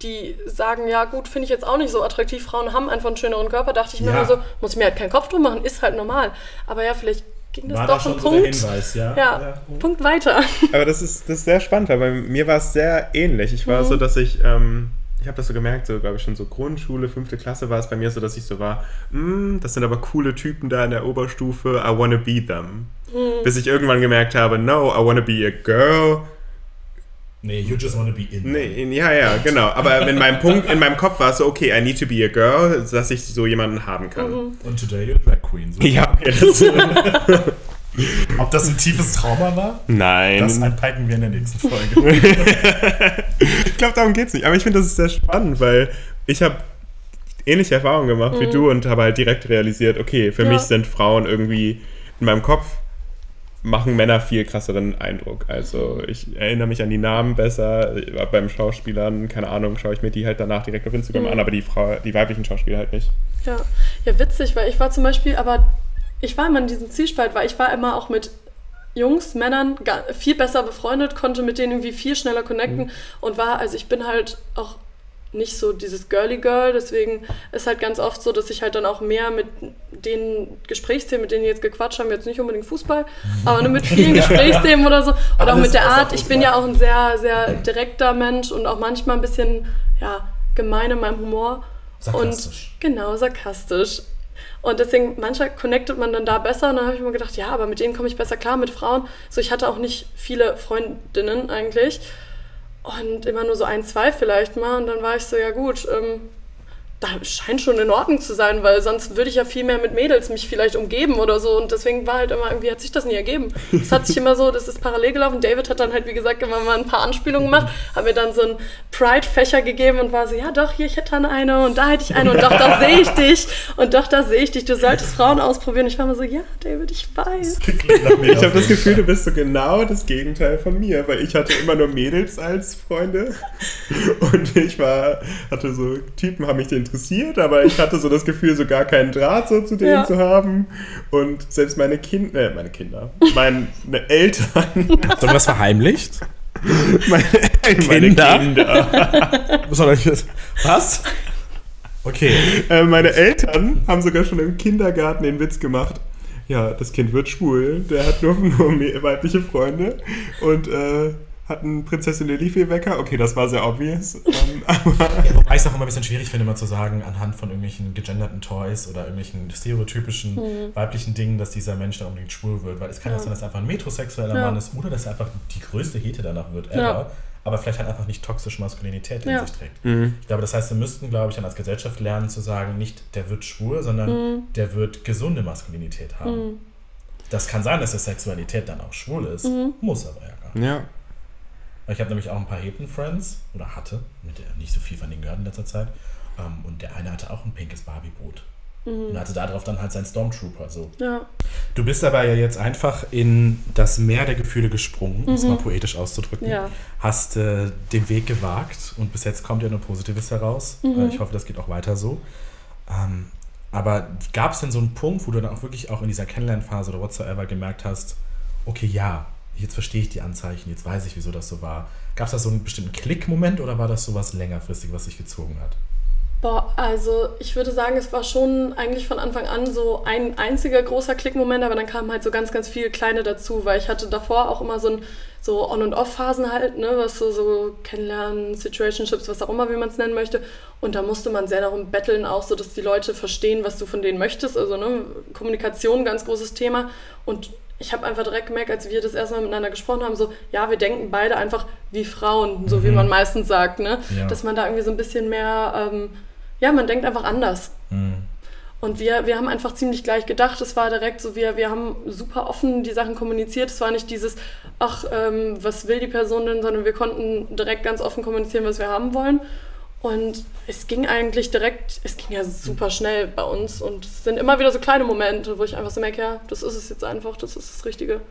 [0.01, 3.17] die sagen, ja gut, finde ich jetzt auch nicht so attraktiv, Frauen haben einfach einen
[3.17, 4.17] schöneren Körper, dachte ich mir Ja.
[4.19, 6.31] immer so, muss ich mir halt keinen Kopf drum machen, ist halt normal.
[6.67, 8.55] Aber ja, vielleicht ging das War da doch schon ein so der Punkt.
[8.55, 9.15] Hinweis, ja?
[9.17, 10.41] ja, Punkt weiter.
[10.73, 13.53] Aber das ist, das ist sehr spannend, weil bei mir war es sehr ähnlich.
[13.53, 13.71] Ich Mhm.
[13.71, 14.91] war so, dass ich, ähm,
[15.21, 17.89] ich habe das so gemerkt, so glaube ich schon so Grundschule, fünfte Klasse war es
[17.89, 20.91] bei mir so, dass ich so war, "Mm, das sind aber coole Typen da in
[20.91, 22.87] der Oberstufe, I wanna be them.
[23.13, 23.43] Mhm.
[23.43, 26.21] Bis ich irgendwann gemerkt habe, no, I wanna be a girl
[27.43, 28.51] Nee, you just wanna be in.
[28.51, 29.69] Nee, ja, ja, genau.
[29.69, 32.23] Aber in meinem Punkt, in meinem Kopf war es so, okay, I need to be
[32.23, 34.31] a girl, dass ich so jemanden haben kann.
[34.31, 35.73] Und today you're Drag Queen.
[35.73, 35.81] So.
[35.81, 36.63] Ja, okay, das,
[38.37, 39.79] Ob das ein tiefes Trauma war?
[39.87, 40.39] nein.
[40.39, 42.15] Das einpacken wir in der nächsten Folge.
[43.65, 44.45] ich glaube, darum geht's nicht.
[44.45, 45.89] Aber ich finde, das ist sehr spannend, weil
[46.27, 46.57] ich habe
[47.45, 50.49] ähnliche Erfahrungen gemacht wie du und habe halt direkt realisiert, okay, für Ja.
[50.49, 51.81] mich sind Frauen irgendwie
[52.19, 52.65] in meinem Kopf
[53.63, 55.45] machen Männer viel krasseren Eindruck.
[55.47, 57.95] Also ich erinnere mich an die Namen besser.
[58.31, 61.51] Beim Schauspielern, keine Ahnung, schaue ich mir die halt danach direkt auf Instagram an, aber
[61.51, 63.09] die Frau, die weiblichen Schauspieler halt nicht.
[63.45, 63.57] Ja.
[64.05, 65.67] ja, witzig, weil ich war zum Beispiel, aber
[66.21, 68.31] ich war immer in diesem Zwiespalt, weil ich war immer auch mit
[68.93, 69.77] Jungs, Männern
[70.13, 72.91] viel besser befreundet, konnte mit denen irgendwie viel schneller connecten
[73.21, 74.75] und war, also ich bin halt auch
[75.33, 78.85] nicht so dieses Girly Girl, deswegen ist halt ganz oft so, dass ich halt dann
[78.85, 79.47] auch mehr mit
[79.91, 83.05] den Gesprächsthemen, mit denen jetzt gequatscht haben, jetzt nicht unbedingt Fußball,
[83.45, 85.11] aber nur mit vielen Gesprächsthemen oder so.
[85.11, 88.51] Und auch Alles mit der Art, ich bin ja auch ein sehr, sehr direkter Mensch
[88.51, 89.67] und auch manchmal ein bisschen,
[89.99, 91.63] ja, gemein in meinem Humor.
[91.99, 92.73] Sarkastisch.
[92.73, 94.01] Und genau, sarkastisch.
[94.61, 96.69] Und deswegen, manchmal connectet man dann da besser.
[96.69, 98.69] Und dann habe ich mir gedacht, ja, aber mit denen komme ich besser klar, mit
[98.69, 99.07] Frauen.
[99.29, 102.01] So, ich hatte auch nicht viele Freundinnen eigentlich.
[102.83, 104.77] Und immer nur so ein, zwei vielleicht mal.
[104.77, 106.29] Und dann war ich so, ja gut, ähm,
[107.01, 109.91] da scheint schon in Ordnung zu sein, weil sonst würde ich ja viel mehr mit
[109.95, 111.57] Mädels mich vielleicht umgeben oder so.
[111.57, 113.51] Und deswegen war halt immer, irgendwie hat sich das nie ergeben.
[113.71, 115.41] Es hat sich immer so, das ist parallel gelaufen.
[115.41, 118.33] David hat dann halt, wie gesagt, immer mal ein paar Anspielungen gemacht, hat mir dann
[118.33, 118.57] so einen
[118.91, 122.03] Pride-Fächer gegeben und war so, ja doch, hier, ich hätte dann eine und da hätte
[122.03, 123.47] ich eine und doch, da sehe ich dich.
[123.77, 124.65] Und doch, da sehe ich dich.
[124.65, 125.87] Du solltest Frauen ausprobieren.
[125.87, 127.57] Ich war mal so, ja, David, ich weiß.
[127.65, 131.53] Ich habe das Gefühl, du bist so genau das Gegenteil von mir, weil ich hatte
[131.63, 133.33] immer nur Mädels als Freunde
[134.19, 138.55] und ich war, hatte so, Typen haben mich interessiert, aber ich hatte so das Gefühl,
[138.55, 140.05] so gar keinen Draht so zu denen Ja.
[140.05, 140.67] zu haben
[141.09, 143.67] und selbst meine Kinder, äh, meine Kinder, meine
[144.09, 146.19] Eltern, Hast du das verheimlicht?
[147.09, 147.23] meine,
[147.61, 147.87] Kinder?
[147.87, 149.65] meine Kinder,
[150.63, 151.03] Was?
[152.03, 152.33] Okay.
[152.69, 155.95] äh, meine Eltern haben sogar schon im Kindergarten den Witz gemacht.
[156.47, 157.85] Ja, das Kind wird schwul.
[157.89, 158.71] Der hat nur, nur
[159.03, 159.97] weibliche Freunde
[160.41, 161.13] und äh,
[161.51, 162.97] hat einen Prinzessin Lilifee-Wecker.
[162.99, 164.15] Okay, das war sehr obvious.
[164.25, 164.91] Ähm, aber
[165.25, 167.49] Ja, wobei ich es auch immer ein bisschen schwierig finde, mal zu sagen, anhand von
[167.49, 170.37] irgendwelchen gegenderten Toys oder irgendwelchen stereotypischen
[170.73, 172.79] weiblichen Dingen, dass dieser Mensch da unbedingt schwul wird.
[172.79, 174.45] Weil es kann ja sein, dass er einfach ein metrosexueller Ja.
[174.45, 176.81] Mann ist oder dass er einfach die größte Hete danach wird ever.
[176.81, 177.11] Ja.
[177.43, 179.45] Aber vielleicht halt einfach nicht toxische Maskulinität in Ja.
[179.45, 179.77] sich trägt.
[179.83, 183.03] Ich glaube, das heißt, wir müssten, glaube ich, dann als Gesellschaft lernen zu sagen, nicht
[183.15, 186.59] der wird schwul, sondern der wird gesunde Maskulinität haben.
[187.29, 189.47] Das kann sein, dass der Sexualität dann auch schwul ist,
[189.81, 190.65] muss aber ja gar nicht.
[190.65, 190.83] ja.
[191.91, 195.09] Ich habe nämlich auch ein paar Heten-Friends, oder hatte, mit der nicht so viel von
[195.09, 195.87] denen gehört in letzter Zeit.
[196.39, 198.43] Ähm, und der eine hatte auch ein pinkes Barbie-Boot.
[198.83, 200.67] Und hatte darauf dann halt seinen Stormtrooper.
[200.67, 200.89] So.
[200.97, 201.27] Ja,
[201.75, 205.57] Du bist aber ja jetzt einfach in das Meer der Gefühle gesprungen, um es mal
[205.57, 206.47] poetisch auszudrücken.
[206.47, 206.69] Ja.
[206.99, 210.79] Hast äh, den Weg gewagt und bis jetzt kommt ja nur Positives heraus.
[210.83, 212.19] Äh, ich hoffe, das geht auch weiter so.
[212.89, 213.27] Ähm,
[213.71, 216.25] aber gab es denn so einen Punkt, wo du dann auch wirklich auch in dieser
[216.25, 218.17] Kennenlernphase oder whatsoever gemerkt hast,
[218.65, 221.89] okay, ja, jetzt verstehe ich die Anzeichen, jetzt weiß ich, wieso das so war.
[222.15, 225.17] Gab es da so einen bestimmten Klickmoment oder war das so was längerfristig, was sich
[225.17, 225.75] gezogen hat?
[226.41, 230.81] Boah, also ich würde sagen, es war schon eigentlich von Anfang an so ein einziger
[230.81, 234.07] großer Klickmoment, aber dann kamen halt so ganz, ganz viele kleine dazu, weil ich hatte
[234.07, 235.03] davor auch immer so ein
[235.39, 239.75] so On- und Off-Phasen halt, ne, was so, so Kennenlernen, Situationships, was auch immer, wie
[239.75, 240.41] man es nennen möchte.
[240.81, 243.85] Und da musste man sehr darum betteln, auch so, dass die Leute verstehen, was du
[243.87, 244.57] von denen möchtest.
[244.57, 246.91] Also ne, Kommunikation, ganz großes Thema.
[247.25, 247.51] Und
[247.81, 250.69] ich habe einfach direkt gemerkt, als wir das erste Mal miteinander gesprochen haben, so, ja,
[250.69, 253.97] wir denken beide einfach wie Frauen, so wie man meistens sagt, ne?
[254.15, 254.27] Ja.
[254.27, 256.11] Dass man da irgendwie so ein bisschen mehr, ähm,
[256.59, 257.71] ja, man denkt einfach anders.
[258.81, 260.59] Und wir, wir haben einfach ziemlich gleich gedacht.
[260.61, 263.69] Es war direkt so, wir, wir haben super offen die Sachen kommuniziert.
[263.69, 264.35] Es war nicht dieses,
[264.79, 268.79] ach, ähm, was will die Person denn, sondern wir konnten direkt ganz offen kommunizieren, was
[268.79, 269.39] wir haben wollen.
[270.01, 273.81] Und es ging eigentlich direkt, es ging ja super schnell bei uns.
[273.81, 276.63] Und es sind immer wieder so kleine Momente, wo ich einfach so merke, ja, das
[276.63, 278.21] ist es jetzt einfach, das ist das Richtige.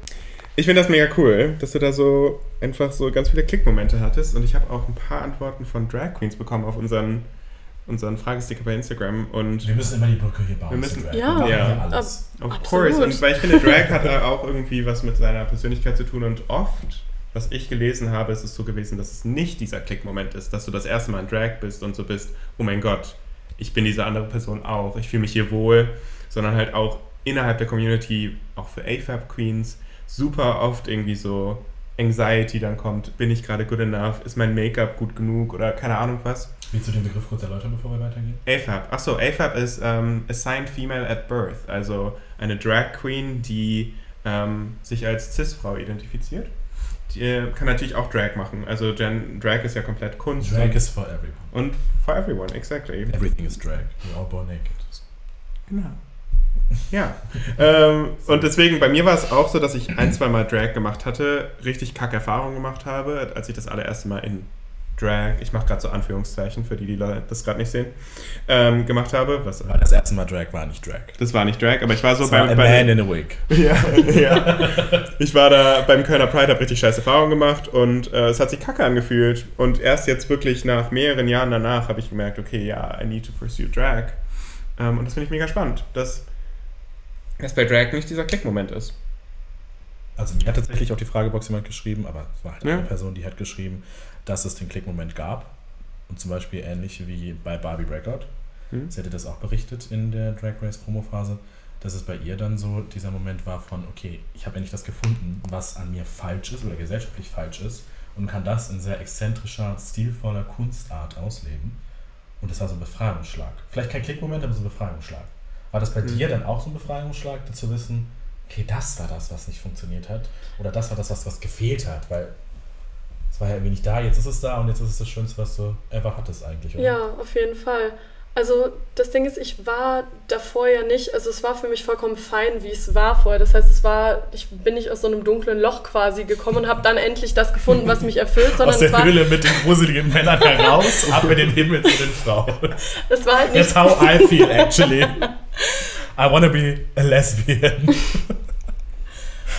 [0.57, 4.35] Ich finde das mega cool, dass du da so einfach so ganz viele Klickmomente hattest.
[4.35, 7.25] Und ich habe auch ein paar Antworten von Drag Queens bekommen auf unseren,
[7.87, 9.29] unseren Fragesticker bei Instagram.
[9.31, 10.71] Und Wir müssen immer die Brücke hier bauen.
[10.73, 11.07] Wir müssen-.
[11.13, 11.47] Ja.
[11.47, 11.89] Ja.
[11.89, 12.31] alles.
[12.41, 12.65] Of Absolut.
[12.65, 13.05] course.
[13.05, 16.25] Und weil ich finde, Drag hat da auch irgendwie was mit seiner Persönlichkeit zu tun.
[16.25, 20.35] Und oft, was ich gelesen habe, ist es so gewesen, dass es nicht dieser Klickmoment
[20.35, 23.17] ist, dass du das erste Mal in Drag bist und so bist, oh mein Gott,
[23.59, 25.89] ich bin diese andere Person auch, ich fühle mich hier wohl,
[26.29, 31.65] sondern halt auch innerhalb der Community, auch für AFAB Queens, super oft irgendwie so
[31.99, 35.99] Anxiety dann kommt, bin ich gerade good enough, ist mein Make-up gut genug oder keine
[35.99, 36.53] Ahnung was.
[36.73, 38.39] Willst du den Begriff kurz erläutern, bevor wir weitergehen?
[38.47, 38.93] AFAB.
[38.93, 45.07] Achso, AFAB ist ähm, Assigned Female at Birth, also eine Drag Queen, die ähm, sich
[45.07, 46.47] als Cis-Frau identifiziert,
[47.15, 48.65] die kann natürlich auch Drag machen.
[48.67, 50.53] Also Jen, Drag ist ja komplett Kunst.
[50.53, 51.35] Drag is for everyone.
[51.53, 53.03] und for everyone, exactly.
[53.03, 53.81] Everything is drag.
[54.05, 54.71] We're all born naked.
[55.69, 55.91] Genau.
[56.91, 57.15] Ja.
[57.59, 60.73] ähm, und deswegen, bei mir war es auch so, dass ich ein, zwei Mal Drag
[60.73, 64.47] gemacht hatte, richtig kacke Erfahrungen gemacht habe, als ich das allererste Mal in
[65.01, 67.87] Drag, ich mache gerade so Anführungszeichen für die, die das gerade nicht sehen,
[68.49, 69.41] ähm, gemacht habe.
[69.45, 71.01] Was, Weil das erste Mal Drag war nicht Drag.
[71.19, 73.01] das war nicht Drag, aber ich war so Das war bei, a bei man in
[73.01, 73.37] a wig.
[73.49, 73.77] ja,
[74.11, 74.59] ja.
[75.19, 78.51] Ich war da beim Kölner Pride, habe richtig scheiß Erfahrungen gemacht und äh, es hat
[78.51, 79.47] sich kacke angefühlt.
[79.57, 83.25] Und erst jetzt wirklich nach mehreren Jahren danach habe ich gemerkt, okay, ja, I need
[83.27, 84.05] to pursue Drag.
[84.79, 86.25] Ähm, und das finde ich mega spannend, dass,
[87.39, 88.95] dass bei Drag nicht dieser Klickmoment ist.
[90.17, 92.75] Also mir hat tatsächlich auch die Fragebox jemand geschrieben, aber es war halt Ja.
[92.75, 93.83] eine Person, die hat geschrieben,
[94.31, 95.45] dass es den Klickmoment gab.
[96.09, 98.27] Und zum Beispiel ähnlich wie bei Barbie Breakout.
[98.71, 98.91] Hm?
[98.91, 101.39] Sie hatte das auch berichtet in der Drag Race Promo-Phase,
[101.81, 104.85] dass es bei ihr dann so dieser Moment war von, okay, ich habe endlich das
[104.85, 107.85] gefunden, was an mir falsch ist oder gesellschaftlich falsch ist
[108.17, 111.77] und kann das in sehr exzentrischer, stilvoller Kunstart ausleben.
[112.41, 113.53] Und das war so ein Befreiungsschlag.
[113.71, 115.25] Vielleicht kein Klickmoment, aber so ein Befreiungsschlag.
[115.73, 116.19] War das bei Mhm.
[116.19, 118.07] dir dann auch so ein Befreiungsschlag, zu wissen,
[118.47, 120.29] okay, das war das, was nicht funktioniert hat?
[120.59, 122.11] Oder das war das, was, was gefehlt hat?
[122.11, 122.29] Weil
[123.41, 125.41] war ja irgendwie nicht da, jetzt ist es da und jetzt ist es das Schönste,
[125.41, 126.75] was du ever hattest eigentlich.
[126.75, 126.85] Oder?
[126.85, 127.93] Ja, auf jeden Fall.
[128.33, 132.17] Also das Ding ist, ich war davor ja nicht, also es war für mich vollkommen
[132.17, 133.41] fein, wie es war vorher.
[133.41, 136.69] Das heißt, es war, ich bin nicht aus so einem dunklen Loch quasi gekommen und
[136.69, 139.43] habe dann endlich das gefunden, was mich erfüllt, sondern Aus es der war, Höhle mit
[139.43, 142.55] den gruseligen Männern heraus, ab in den Himmel zu den Frauen.
[143.09, 145.03] es war halt nicht That's how I feel actually.
[145.03, 147.95] I wanna be a lesbian.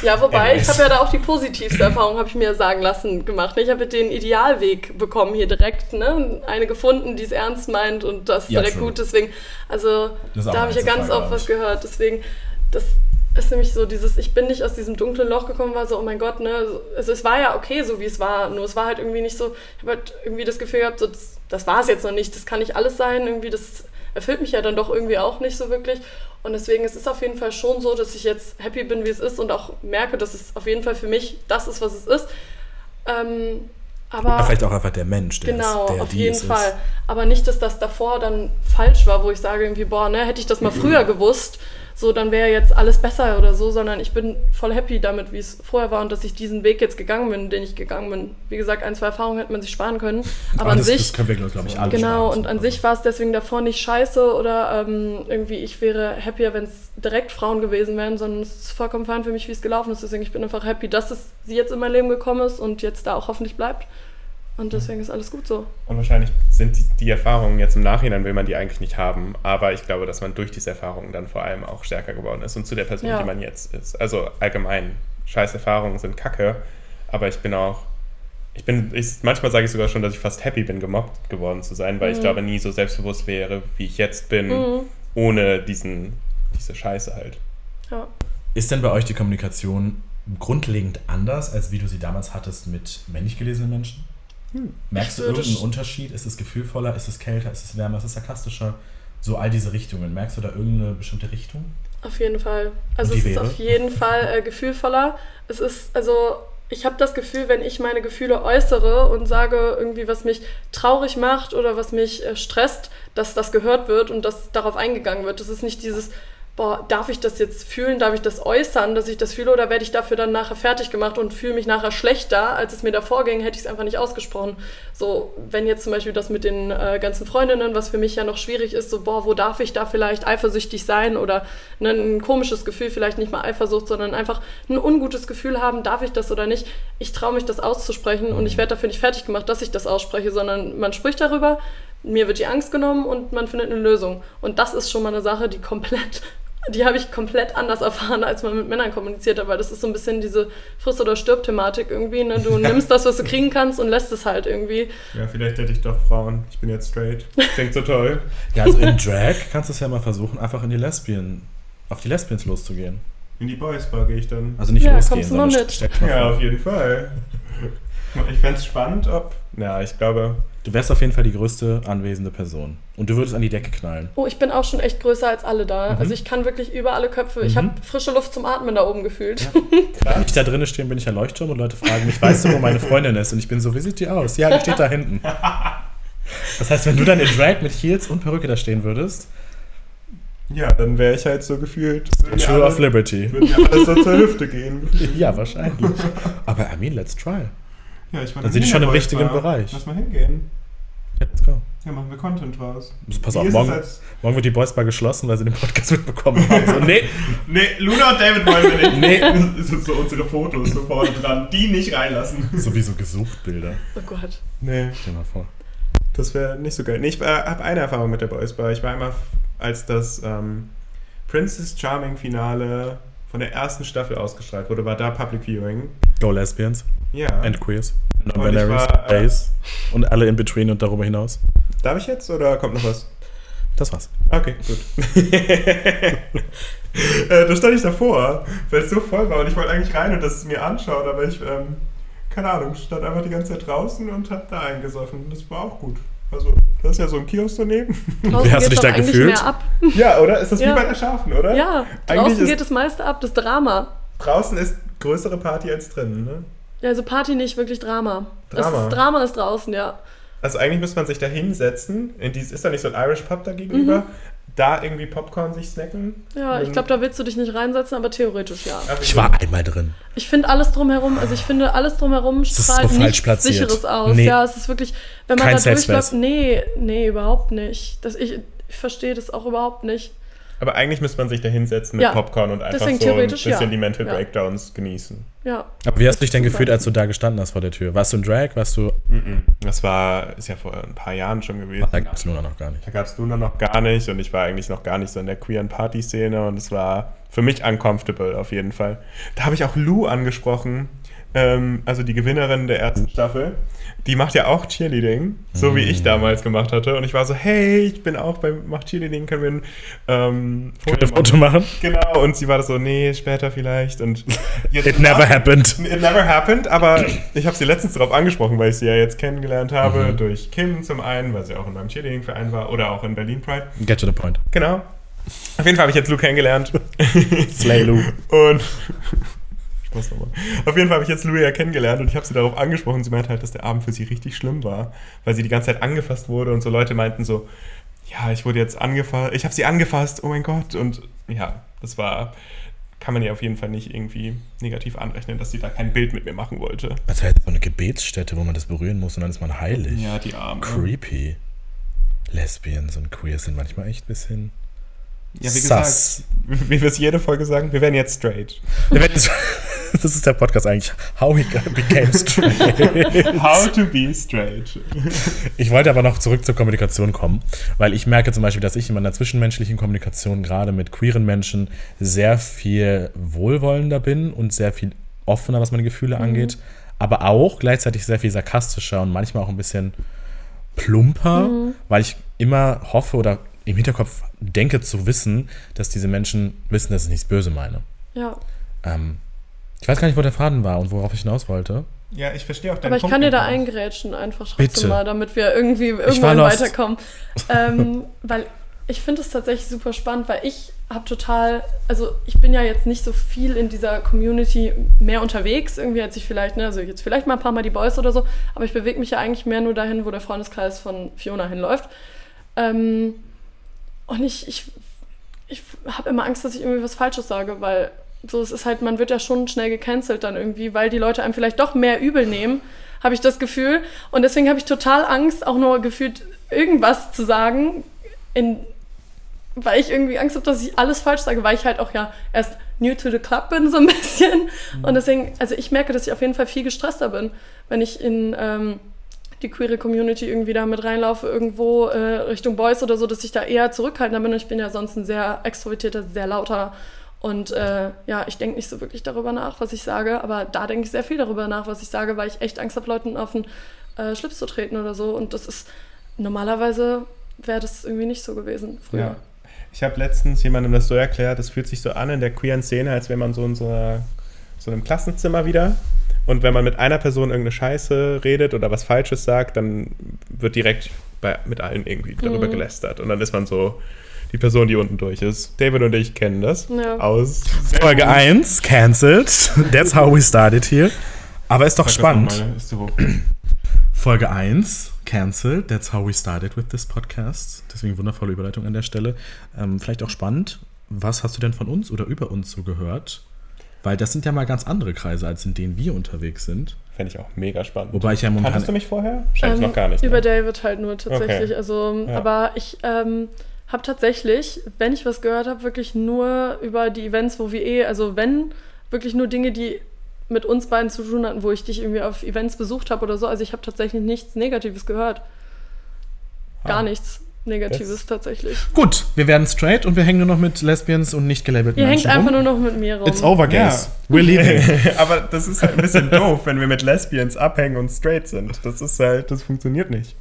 [0.02, 3.24] Ja, wobei, ich habe ja da auch die positivste Erfahrung, habe ich mir sagen lassen,
[3.26, 3.58] gemacht.
[3.58, 5.94] Ich habe den Idealweg bekommen hier direkt.
[5.94, 6.42] Ne?
[6.48, 8.88] Eine gefunden, die es ernst meint und das Ja, direkt true.
[8.88, 8.98] gut.
[8.98, 9.32] Deswegen,
[9.70, 11.84] also da habe ich ja ganz oft was gehört.
[11.84, 12.24] Deswegen,
[12.72, 12.84] das
[13.38, 16.02] ist nämlich so dieses, ich bin nicht aus diesem dunklen Loch gekommen, war so, oh
[16.02, 16.66] mein Gott, ne?
[16.98, 19.38] Also, es war ja okay, so wie es war, nur es war halt irgendwie nicht
[19.38, 22.12] so, ich habe halt irgendwie das Gefühl gehabt, so, das, das war es jetzt noch
[22.12, 25.39] nicht, das kann nicht alles sein, irgendwie, das erfüllt mich ja dann doch irgendwie auch
[25.39, 26.00] nicht so wirklich.
[26.43, 29.06] Und deswegen es ist es auf jeden Fall schon so, dass ich jetzt happy bin,
[29.06, 31.82] wie es ist und auch merke, dass es auf jeden Fall für mich das ist,
[31.82, 32.28] was es ist.
[33.06, 33.69] Ähm,
[34.10, 36.69] aber Aber vielleicht auch einfach der Mensch, der Genau, ist, der auf jeden Fall.
[36.69, 36.76] Ist.
[37.08, 40.41] Aber nicht, dass das davor dann falsch war, wo ich sage irgendwie, boah, ne, hätte
[40.41, 41.60] ich das mal früher gewusst,
[41.96, 45.38] so dann wäre jetzt alles besser oder so, sondern ich bin voll happy damit, wie
[45.40, 48.36] es vorher war und dass ich diesen Weg jetzt gegangen bin, den ich gegangen bin.
[48.50, 50.24] Wie gesagt, ein, zwei Erfahrungen hätte man sich sparen können,
[50.58, 52.40] aber, an das, sich das können wir, glaube ich, alle Genau, sparen.
[52.40, 56.54] und an sich war es deswegen davor nicht scheiße oder ähm, irgendwie ich wäre happier,
[56.54, 59.62] wenn es direkt Frauen gewesen wären, sondern es ist vollkommen fein für mich, wie es
[59.62, 60.04] gelaufen ist.
[60.04, 62.82] Deswegen ich bin einfach happy, dass es sie jetzt in mein Leben gekommen ist und
[62.82, 63.88] jetzt da auch hoffentlich bleibt.
[64.62, 65.65] Und deswegen ist alles gut so.
[65.88, 69.34] Und wahrscheinlich sind die, die Erfahrungen jetzt im Nachhinein, will man die eigentlich nicht haben.
[69.41, 72.56] Aber ich glaube, dass man durch diese Erfahrungen dann vor allem auch stärker geworden ist
[72.56, 73.17] und zu der Person, Ja.
[73.17, 74.00] die man jetzt ist.
[74.00, 74.95] Also allgemein,
[75.26, 76.58] scheiß Erfahrungen sind kacke.
[77.08, 77.80] Aber ich bin auch,
[78.54, 81.63] ich bin, ich, manchmal sage ich sogar schon, dass ich fast happy bin, gemobbt geworden
[81.63, 82.21] zu sein, weil ich Mhm.
[82.21, 84.80] glaube, nie so selbstbewusst wäre, wie ich jetzt bin, Mhm.
[85.15, 86.13] ohne diesen,
[86.56, 87.38] diese Scheiße halt.
[87.89, 88.08] Ja.
[88.54, 90.04] Ist denn bei euch die Kommunikation
[90.38, 94.04] grundlegend anders, als wie du sie damals hattest mit männlich gelesenen Menschen?
[94.90, 96.12] Merkst du irgendeinen sch- Unterschied?
[96.12, 98.76] Ist es gefühlvoller, ist es kälter, ist es wärmer, ist es sarkastischer?
[99.22, 100.14] So all diese Richtungen.
[100.14, 101.66] Merkst du da irgendeine bestimmte Richtung?
[102.02, 102.72] Auf jeden Fall.
[102.98, 103.46] Also es die ist wäre?
[103.48, 105.18] auf jeden Fall äh, gefühlvoller.
[105.48, 106.38] Es ist, also
[106.70, 111.18] ich habe das Gefühl, wenn ich meine Gefühle äußere und sage irgendwie, was mich traurig
[111.18, 115.40] macht oder was mich äh, stresst, dass das gehört wird und dass darauf eingegangen wird.
[115.40, 116.10] Das ist nicht dieses,
[116.58, 119.70] boah, darf ich das jetzt fühlen, darf ich das äußern, dass ich das fühle oder
[119.70, 122.92] werde ich dafür dann nachher fertig gemacht und fühle mich nachher schlechter, als es mir
[122.92, 124.58] davor ging, hätte ich es einfach nicht ausgesprochen.
[124.94, 128.26] So, wenn jetzt zum Beispiel das mit den äh, ganzen Freundinnen, was für mich ja
[128.26, 131.46] noch schwierig ist, so, boah, wo darf ich da vielleicht eifersüchtig sein oder
[131.80, 136.02] ne, ein komisches Gefühl, vielleicht nicht mal Eifersucht, sondern einfach ein ungutes Gefühl haben, darf
[136.02, 136.68] ich das oder nicht.
[137.00, 139.88] Ich traue mich, das auszusprechen und ich werde dafür nicht fertig gemacht, dass ich das
[139.88, 141.60] ausspreche, sondern man spricht darüber,
[142.04, 144.24] mir wird die Angst genommen und man findet eine Lösung.
[144.42, 146.22] Und das ist schon mal eine Sache, die komplett
[146.69, 149.82] die habe ich komplett anders erfahren, als man mit Männern kommuniziert hat, weil das ist
[149.82, 152.24] so ein bisschen diese Friss- oder Stirb-Thematik irgendwie.
[152.24, 152.39] Ne?
[152.39, 154.89] Du nimmst das, was du kriegen kannst und lässt es halt irgendwie.
[155.13, 156.43] Ja, vielleicht hätte ich doch Frauen.
[156.52, 157.26] Ich bin jetzt straight.
[157.56, 158.21] Klingt so toll.
[158.56, 161.41] Ja, also in Drag kannst du es ja mal versuchen, einfach in die Lesbien,
[161.89, 163.00] auf die Lesbians loszugehen.
[163.39, 164.56] In die Boys Bar gehe ich dann.
[164.58, 165.89] Also nicht Ja, losgehen, sondern mit.
[166.06, 167.12] Ja, auf jeden Fall.
[168.30, 169.34] Ich fände es spannend, ob.
[169.58, 170.36] Ja, ich glaube.
[170.63, 172.78] Du wärst auf jeden Fall die größte anwesende Person.
[172.95, 174.10] Und du würdest an die Decke knallen.
[174.15, 175.93] Oh, ich bin auch schon echt größer als alle da.
[175.93, 175.97] Mhm.
[176.00, 177.41] Also ich kann wirklich über alle Köpfe.
[177.41, 177.58] Ich Mhm.
[177.58, 179.50] habe frische Luft zum Atmen da oben gefühlt.
[180.04, 182.54] Wenn ich da drinnen stehe, bin ich ein Leuchtturm und Leute fragen mich, weißt du,
[182.54, 183.34] wo meine Freundin ist?
[183.34, 184.38] Und ich bin so, wie sieht die aus?
[184.38, 185.19] Ja, die steht da hinten.
[186.60, 189.28] Das heißt, wenn du dann in Drag mit Heels und Perücke da stehen würdest,
[190.54, 192.10] Ja, dann wäre ich halt so gefühlt.
[192.38, 193.32] True alle- of Liberty.
[193.32, 194.88] Würden mir alle so zur Hüfte gehen.
[195.17, 195.91] Ja, wahrscheinlich.
[196.45, 197.45] Aber I mean, let's try.
[198.12, 199.34] Ja, ich war Dann sind die schon in im richtigen Bar.
[199.41, 199.71] Bereich.
[199.71, 200.50] Lass mal hingehen.
[201.19, 201.62] Ja, let's go.
[201.86, 202.93] Ja, machen wir Content draus.
[203.24, 203.74] Pass auf, morgen,
[204.21, 206.65] morgen wird die Boys Bar geschlossen, weil sie den Podcast mitbekommen haben.
[206.67, 207.02] So, nee,
[207.47, 208.97] Nee, Luna und David wollen wir nicht.
[209.00, 209.19] Nee.
[209.58, 211.47] Das sind so unsere Fotos so vorne dran.
[211.52, 212.50] Die nicht reinlassen.
[212.54, 213.74] sowieso gesucht Bilder.
[213.95, 214.41] Oh Gott.
[214.62, 215.47] Nee, Stell mal vor.
[216.13, 217.00] das wäre nicht so geil.
[217.00, 218.71] Nee, ich äh, habe eine Erfahrung mit der Boys Bar.
[218.71, 219.13] Ich war einmal,
[219.58, 220.69] als das ähm,
[221.28, 223.00] Princess Charming Finale
[223.32, 225.89] von der ersten Staffel ausgestrahlt wurde, war da Public Viewing.
[226.20, 227.30] Go Lesbians Ja.
[227.41, 227.94] and Queers.
[228.26, 229.52] Non-binaries, äh, Gays
[229.94, 231.39] und alle in between und darüber hinaus.
[231.82, 233.08] Darf ich jetzt oder kommt noch was?
[233.78, 234.10] Das war's.
[234.30, 234.78] Okay, gut.
[237.30, 240.13] äh, da stand ich davor, weil es so voll war und ich wollte eigentlich rein
[240.13, 241.78] und das mir anschauen, aber ich, ähm,
[242.30, 245.30] keine Ahnung, stand einfach die ganze Zeit draußen und hab da eingesoffen.
[245.30, 245.96] Das war auch gut.
[246.32, 247.94] Also, das ist ja so ein Kiosk daneben.
[248.24, 249.28] Draußen Wie hast du dich doch da eigentlich gefühlt?
[249.28, 249.63] mehr ab.
[249.96, 250.39] ja, oder?
[250.39, 250.72] Ist das Ja.
[250.72, 251.56] wie bei der Schafen, oder?
[251.56, 253.88] Ja, Eigentlich draußen ist- geht das meiste ab, das Drama.
[254.20, 256.44] Draußen ist größere Party als drinnen, ne?
[256.82, 258.26] Ja, also Party nicht, wirklich Drama.
[258.50, 258.72] Drama.
[258.72, 260.00] Das ist, Drama ist draußen, ja.
[260.41, 263.22] Also eigentlich müsste man sich da hinsetzen, in dieses, ist da nicht so ein Irish
[263.22, 264.04] Pub da gegenüber,
[264.56, 266.26] da irgendwie Popcorn sich snacken.
[266.36, 268.82] Ja, ich glaube, da willst du dich nicht reinsetzen, aber theoretisch ja.
[269.02, 269.94] Ich war einmal drin.
[270.16, 273.56] Ich finde alles drumherum, also ich finde alles drumherum strahlt nichts platziert.
[273.56, 274.16] Sicheres aus.
[274.16, 274.26] Nee.
[274.26, 274.94] Ja, es ist wirklich,
[275.28, 278.04] wenn man Kein da durchläuft, nee, nee, überhaupt nicht.
[278.04, 278.40] Das, ich
[278.72, 280.14] ich verstehe das auch überhaupt nicht.
[280.62, 282.12] Aber eigentlich müsste man sich da hinsetzen mit Ja.
[282.13, 283.65] Popcorn und einfach Deswegen so ein bisschen ja.
[283.65, 284.13] die Mental Ja.
[284.13, 285.26] Breakdowns genießen.
[285.43, 285.65] Ja.
[285.88, 286.52] Aber wie hast du dich denn Super.
[286.52, 287.95] gefühlt, als du da gestanden hast vor der Tür?
[287.95, 288.56] Warst du in Drag?
[288.56, 288.91] Warst du.
[289.62, 291.88] Das war, ist ja vor ein paar Jahren schon gewesen.
[291.91, 292.86] Da gab es Luna noch gar nicht.
[292.86, 295.19] Da gab es Luna noch gar nicht und ich war eigentlich noch gar nicht so
[295.19, 299.00] in der queeren Party-Szene und es war für mich uncomfortable auf jeden Fall.
[299.36, 300.89] Da habe ich auch Lou angesprochen,
[301.34, 303.56] ähm, also die Gewinnerin der ersten Staffel.
[304.08, 306.96] Die macht ja auch Cheerleading, so wie ich damals gemacht hatte.
[306.96, 309.62] Und ich war so, hey, ich bin auch beim Mach Cheerleading, können wir ein
[310.08, 311.64] ähm, Ein Foto machen?
[311.82, 314.02] Genau, und sie war so, nee, später vielleicht.
[314.02, 314.26] Und
[314.72, 315.78] It never happened.
[315.80, 319.18] It never happened, aber ich habe sie letztens darauf angesprochen, weil ich sie ja jetzt
[319.18, 323.04] kennengelernt habe, durch Kim zum einen, weil sie auch in meinem Cheerleading-Verein war oder auch
[323.04, 323.68] in Berlin Pride.
[323.86, 324.40] Get to the point.
[324.52, 324.82] Genau.
[325.58, 326.72] Auf jeden Fall habe ich jetzt Lou kennengelernt.
[327.52, 328.02] Slay Lou.
[328.30, 328.62] Und
[329.94, 330.30] muss nochmal.
[330.66, 333.04] Auf jeden Fall habe ich jetzt Lou ja kennengelernt und ich habe sie darauf angesprochen.
[333.04, 334.94] Sie meinte halt, dass der Abend für sie richtig schlimm war,
[335.26, 337.48] weil sie die ganze Zeit angefasst wurde und so Leute meinten so,
[338.10, 340.76] ja, ich wurde jetzt angefasst, ich habe sie angefasst, oh mein Gott.
[340.76, 342.34] Und ja, das war,
[343.00, 346.14] kann man ihr auf jeden Fall nicht irgendwie negativ anrechnen, dass sie da kein Bild
[346.14, 346.96] mit mir machen wollte.
[347.08, 350.00] Als wäre so eine Gebetsstätte, wo man das berühren muss und dann ist man heilig.
[350.20, 350.62] die Arme.
[350.62, 351.36] Creepy.
[352.32, 354.52] Lesbians und Queers sind manchmal echt ein bisschen.
[355.34, 355.62] Ja, wie Sus.
[355.62, 356.24] gesagt,
[356.70, 358.62] wie wir es jede Folge sagen, wir werden jetzt straight.
[360.02, 360.94] Das ist der Podcast eigentlich.
[361.20, 362.60] How he became straight.
[363.44, 364.80] How to be straight.
[365.58, 367.41] Ich wollte aber noch zurück zur Kommunikation kommen,
[367.78, 371.70] weil ich merke zum Beispiel, dass ich in meiner zwischenmenschlichen Kommunikation gerade mit queeren Menschen
[372.00, 374.91] sehr viel wohlwollender bin und sehr viel
[375.26, 376.58] offener, was meine Gefühle angeht,
[376.98, 379.94] aber auch gleichzeitig sehr viel sarkastischer und manchmal auch ein bisschen
[380.78, 381.50] plumper,
[381.89, 387.04] weil ich immer hoffe oder im Hinterkopf denke zu wissen, dass diese Menschen wissen, dass
[387.04, 387.82] ich nichts böse meine.
[388.13, 388.36] Ja.
[388.84, 389.17] Ähm,
[389.82, 391.86] ich weiß gar nicht, wo der Faden war und worauf ich hinaus wollte.
[392.12, 394.88] Ja, ich verstehe auch deinen Aber ich Punkt kann dir da eingrätschen, einfach trotzdem Bitte.
[394.88, 396.97] mal, damit wir irgendwie irgendwann weiterkommen.
[397.50, 398.45] ähm, weil
[398.88, 402.86] ich finde es tatsächlich super spannend, weil ich habe total, also ich bin ja jetzt
[402.86, 407.02] nicht so viel in dieser Community mehr unterwegs, irgendwie als ich vielleicht, ne, also jetzt
[407.02, 409.45] vielleicht mal ein paar Mal die Boys oder so, aber ich bewege mich ja eigentlich
[409.45, 411.89] mehr nur dahin, wo der Freundeskreis von Fiona hinläuft.
[412.58, 413.15] Ähm,
[414.12, 414.65] und ich, ich,
[415.47, 417.91] ich habe immer Angst, dass ich irgendwie was Falsches sage, weil
[418.30, 421.24] so, es ist halt, man wird ja schon schnell gecancelt dann irgendwie, weil die Leute
[421.24, 422.62] einem vielleicht doch mehr übel nehmen,
[423.02, 423.82] habe ich das Gefühl.
[424.12, 427.86] Und deswegen habe ich total Angst, auch nur gefühlt irgendwas zu sagen,
[428.34, 428.60] in,
[429.56, 432.13] weil ich irgendwie Angst habe, dass ich alles falsch sage, weil ich halt auch ja
[432.34, 434.50] erst new to the club bin, so ein bisschen.
[434.84, 437.32] Und deswegen, also ich merke, dass ich auf jeden Fall viel gestresster bin,
[437.69, 438.82] wenn ich in ähm,
[439.42, 443.32] die queere Community irgendwie da mit reinlaufe, irgendwo äh, Richtung Boys oder so, dass ich
[443.32, 444.34] da eher zurückhaltender bin.
[444.34, 446.74] Ich bin ja sonst ein sehr extrovertierter, sehr lauter
[447.22, 450.66] und äh, ja, ich denke nicht so wirklich darüber nach, was ich sage, aber da
[450.66, 453.16] denke ich sehr viel darüber nach, was ich sage, weil ich echt Angst habe, Leuten
[453.16, 453.46] auf den
[453.96, 455.16] äh, Schlips zu treten oder so.
[455.16, 455.68] Und das ist
[456.18, 457.04] normalerweise
[457.38, 459.00] wäre das irgendwie nicht so gewesen früher.
[459.00, 459.16] Ja.
[459.72, 462.64] Ich habe letztens jemandem das so erklärt, es fühlt sich so an in der queeren
[462.64, 464.02] Szene, als wäre man so in so, einer,
[464.58, 465.76] so einem Klassenzimmer wieder.
[466.32, 469.88] Und wenn man mit einer Person irgendeine Scheiße redet oder was Falsches sagt, dann
[470.30, 470.89] wird direkt
[471.20, 472.52] bei, mit allen irgendwie darüber Mhm.
[472.52, 473.00] gelästert.
[473.00, 473.82] Und dann ist man so
[474.32, 475.60] die Person, die unten durch ist.
[475.60, 476.98] David und ich kennen das Ja.
[477.00, 477.41] aus.
[477.82, 479.52] Folge 1, cancelled.
[479.74, 480.89] That's how we started here.
[481.50, 482.46] Aber ist doch noch spannend.
[482.56, 482.74] ist.
[483.94, 485.67] Folge 1, cancelled.
[485.67, 487.63] That's how we started with this podcast.
[487.74, 489.15] Deswegen wundervolle Überleitung an der Stelle.
[489.58, 490.60] Ähm, vielleicht auch spannend.
[490.89, 493.24] Was hast du denn von uns oder über uns so gehört?
[493.84, 496.76] Weil das sind ja mal ganz andere Kreise, als in denen wir unterwegs sind.
[496.96, 497.94] Fände ich auch mega spannend.
[497.94, 498.52] Wobei ich ja momentan.
[498.54, 499.24] Kanntest du mich vorher?
[499.30, 500.04] Wahrscheinlich Ähm, noch gar nicht.
[500.04, 500.22] Über ne?
[500.22, 501.50] David halt nur tatsächlich.
[501.50, 501.56] Okay.
[501.56, 502.17] Also, Ja.
[502.17, 503.28] aber ich ähm,
[503.67, 507.86] habe tatsächlich, wenn ich was gehört habe, wirklich nur über die Events, wo wir eh,
[507.86, 508.52] also wenn,
[508.91, 509.80] wirklich nur Dinge, die
[510.30, 513.17] mit uns beiden zu tun hatten, wo ich dich irgendwie auf Events besucht habe oder
[513.17, 513.28] so.
[513.28, 515.22] Also ich habe tatsächlich nichts Negatives gehört.
[516.65, 516.84] Gar Ah.
[516.84, 518.58] nichts Negatives Das- tatsächlich.
[518.74, 521.88] Gut, wir werden straight und wir hängen nur noch mit Lesbians und nicht gelabelten Ihr
[521.88, 522.44] hängt Menschen einfach rum.
[522.44, 523.08] nur noch mit mir rum.
[523.08, 523.90] It's over, guys.
[524.10, 524.62] We're leaving.
[524.98, 528.60] Aber das ist halt ein bisschen doof, wenn wir mit Lesbians abhängen und straight sind.
[528.64, 530.16] Das ist halt, das funktioniert nicht.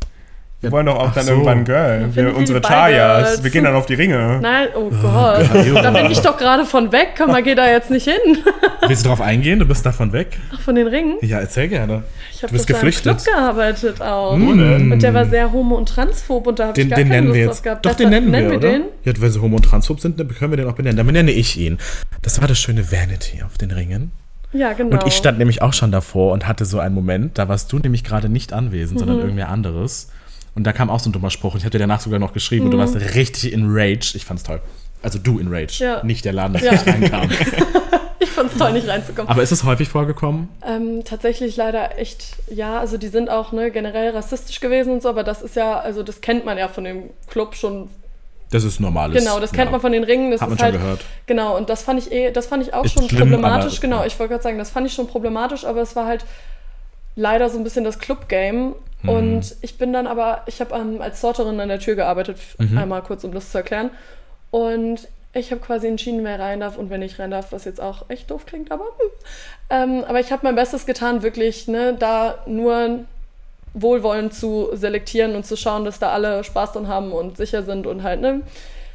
[0.61, 1.31] Wir Ja, wollen doch auch ach dann so.
[1.33, 2.09] irgendwann Girl.
[2.15, 3.43] Wir, unsere Chayas.
[3.43, 4.41] Wir gehen dann auf die Ringe.
[4.43, 5.47] Nein, oh Gott.
[5.83, 7.15] da bin ich doch gerade von weg.
[7.17, 8.39] Komm mal, geh da jetzt nicht hin.
[8.87, 9.59] Willst du drauf eingehen?
[9.59, 10.39] Du bist davon weg?
[10.55, 11.17] Ach, von den Ringen?
[11.23, 12.03] Ja, erzähl gerne.
[12.35, 13.23] Ich habe im geflüchtet.
[13.23, 14.37] Club gearbeitet auch.
[14.37, 14.93] Mm.
[14.93, 17.21] Und der war sehr homo- und transphob und da habe ich Den, gar den keine
[17.23, 17.63] nennen Lust wir jetzt.
[17.63, 17.87] gehabt.
[17.87, 18.69] Doch, den Deshalb nennen wir, wir oder?
[18.71, 18.83] den.
[19.05, 20.97] Ja, wenn sie homo- und transphob sind, dann können wir den auch benennen.
[20.99, 21.79] Dann benenne ich ihn.
[22.23, 24.13] Das war das schöne Vanity auf den Ringen.
[24.53, 24.97] Ja, genau.
[24.99, 27.79] Und ich stand nämlich auch schon davor und hatte so einen Moment, da warst du
[27.79, 29.23] nämlich gerade nicht anwesend, sondern Mhm.
[29.23, 30.11] irgendwer anderes.
[30.61, 32.35] Und da kam auch so ein dummer Spruch und ich habe dir danach sogar noch
[32.35, 34.13] geschrieben und du warst richtig in Rage.
[34.15, 34.61] Ich fand's toll.
[35.03, 35.87] Also du in Rage, Mhm.
[35.87, 36.05] Ja.
[36.05, 36.73] nicht der Laden, dass Ja.
[36.75, 37.31] ich reinkam.
[38.19, 39.31] Ich fand es toll, nicht reinzukommen.
[39.31, 40.49] Aber ist es häufig vorgekommen?
[40.63, 45.09] Ähm, tatsächlich leider echt, ja, also die sind auch ne, generell rassistisch gewesen und so,
[45.09, 47.89] aber das ist ja, also das kennt man ja von dem Club schon.
[48.51, 49.17] Das ist normales.
[49.17, 49.71] Genau, das kennt ja.
[49.71, 50.31] man von den Ringen.
[50.31, 51.05] Das Hat man ist schon halt, gehört.
[51.25, 53.73] Genau, und das fand ich eh, das fand ich auch Ist schon schlimm, problematisch.
[53.79, 54.07] aber- genau, ja.
[54.07, 56.27] ich wollte gerade sagen, das fand ich schon problematisch, aber es war halt
[57.17, 58.75] leider so ein bisschen das Club-Game.
[59.03, 59.09] Mhm.
[59.09, 62.79] Und ich bin dann aber, ich habe ähm, als Sorterin an der Tür gearbeitet, Mhm.
[62.79, 63.91] einmal kurz, um das zu erklären.
[64.51, 67.81] Und ich habe quasi entschieden, wer rein darf und wer nicht rein darf, was jetzt
[67.81, 68.91] auch echt doof klingt, aber hm.
[69.71, 73.05] ähm, aber ich habe mein Bestes getan, wirklich, ne, da nur
[73.75, 77.87] wohlwollend zu selektieren und zu schauen, dass da alle Spaß dran haben und sicher sind
[77.87, 78.41] und halt, ne,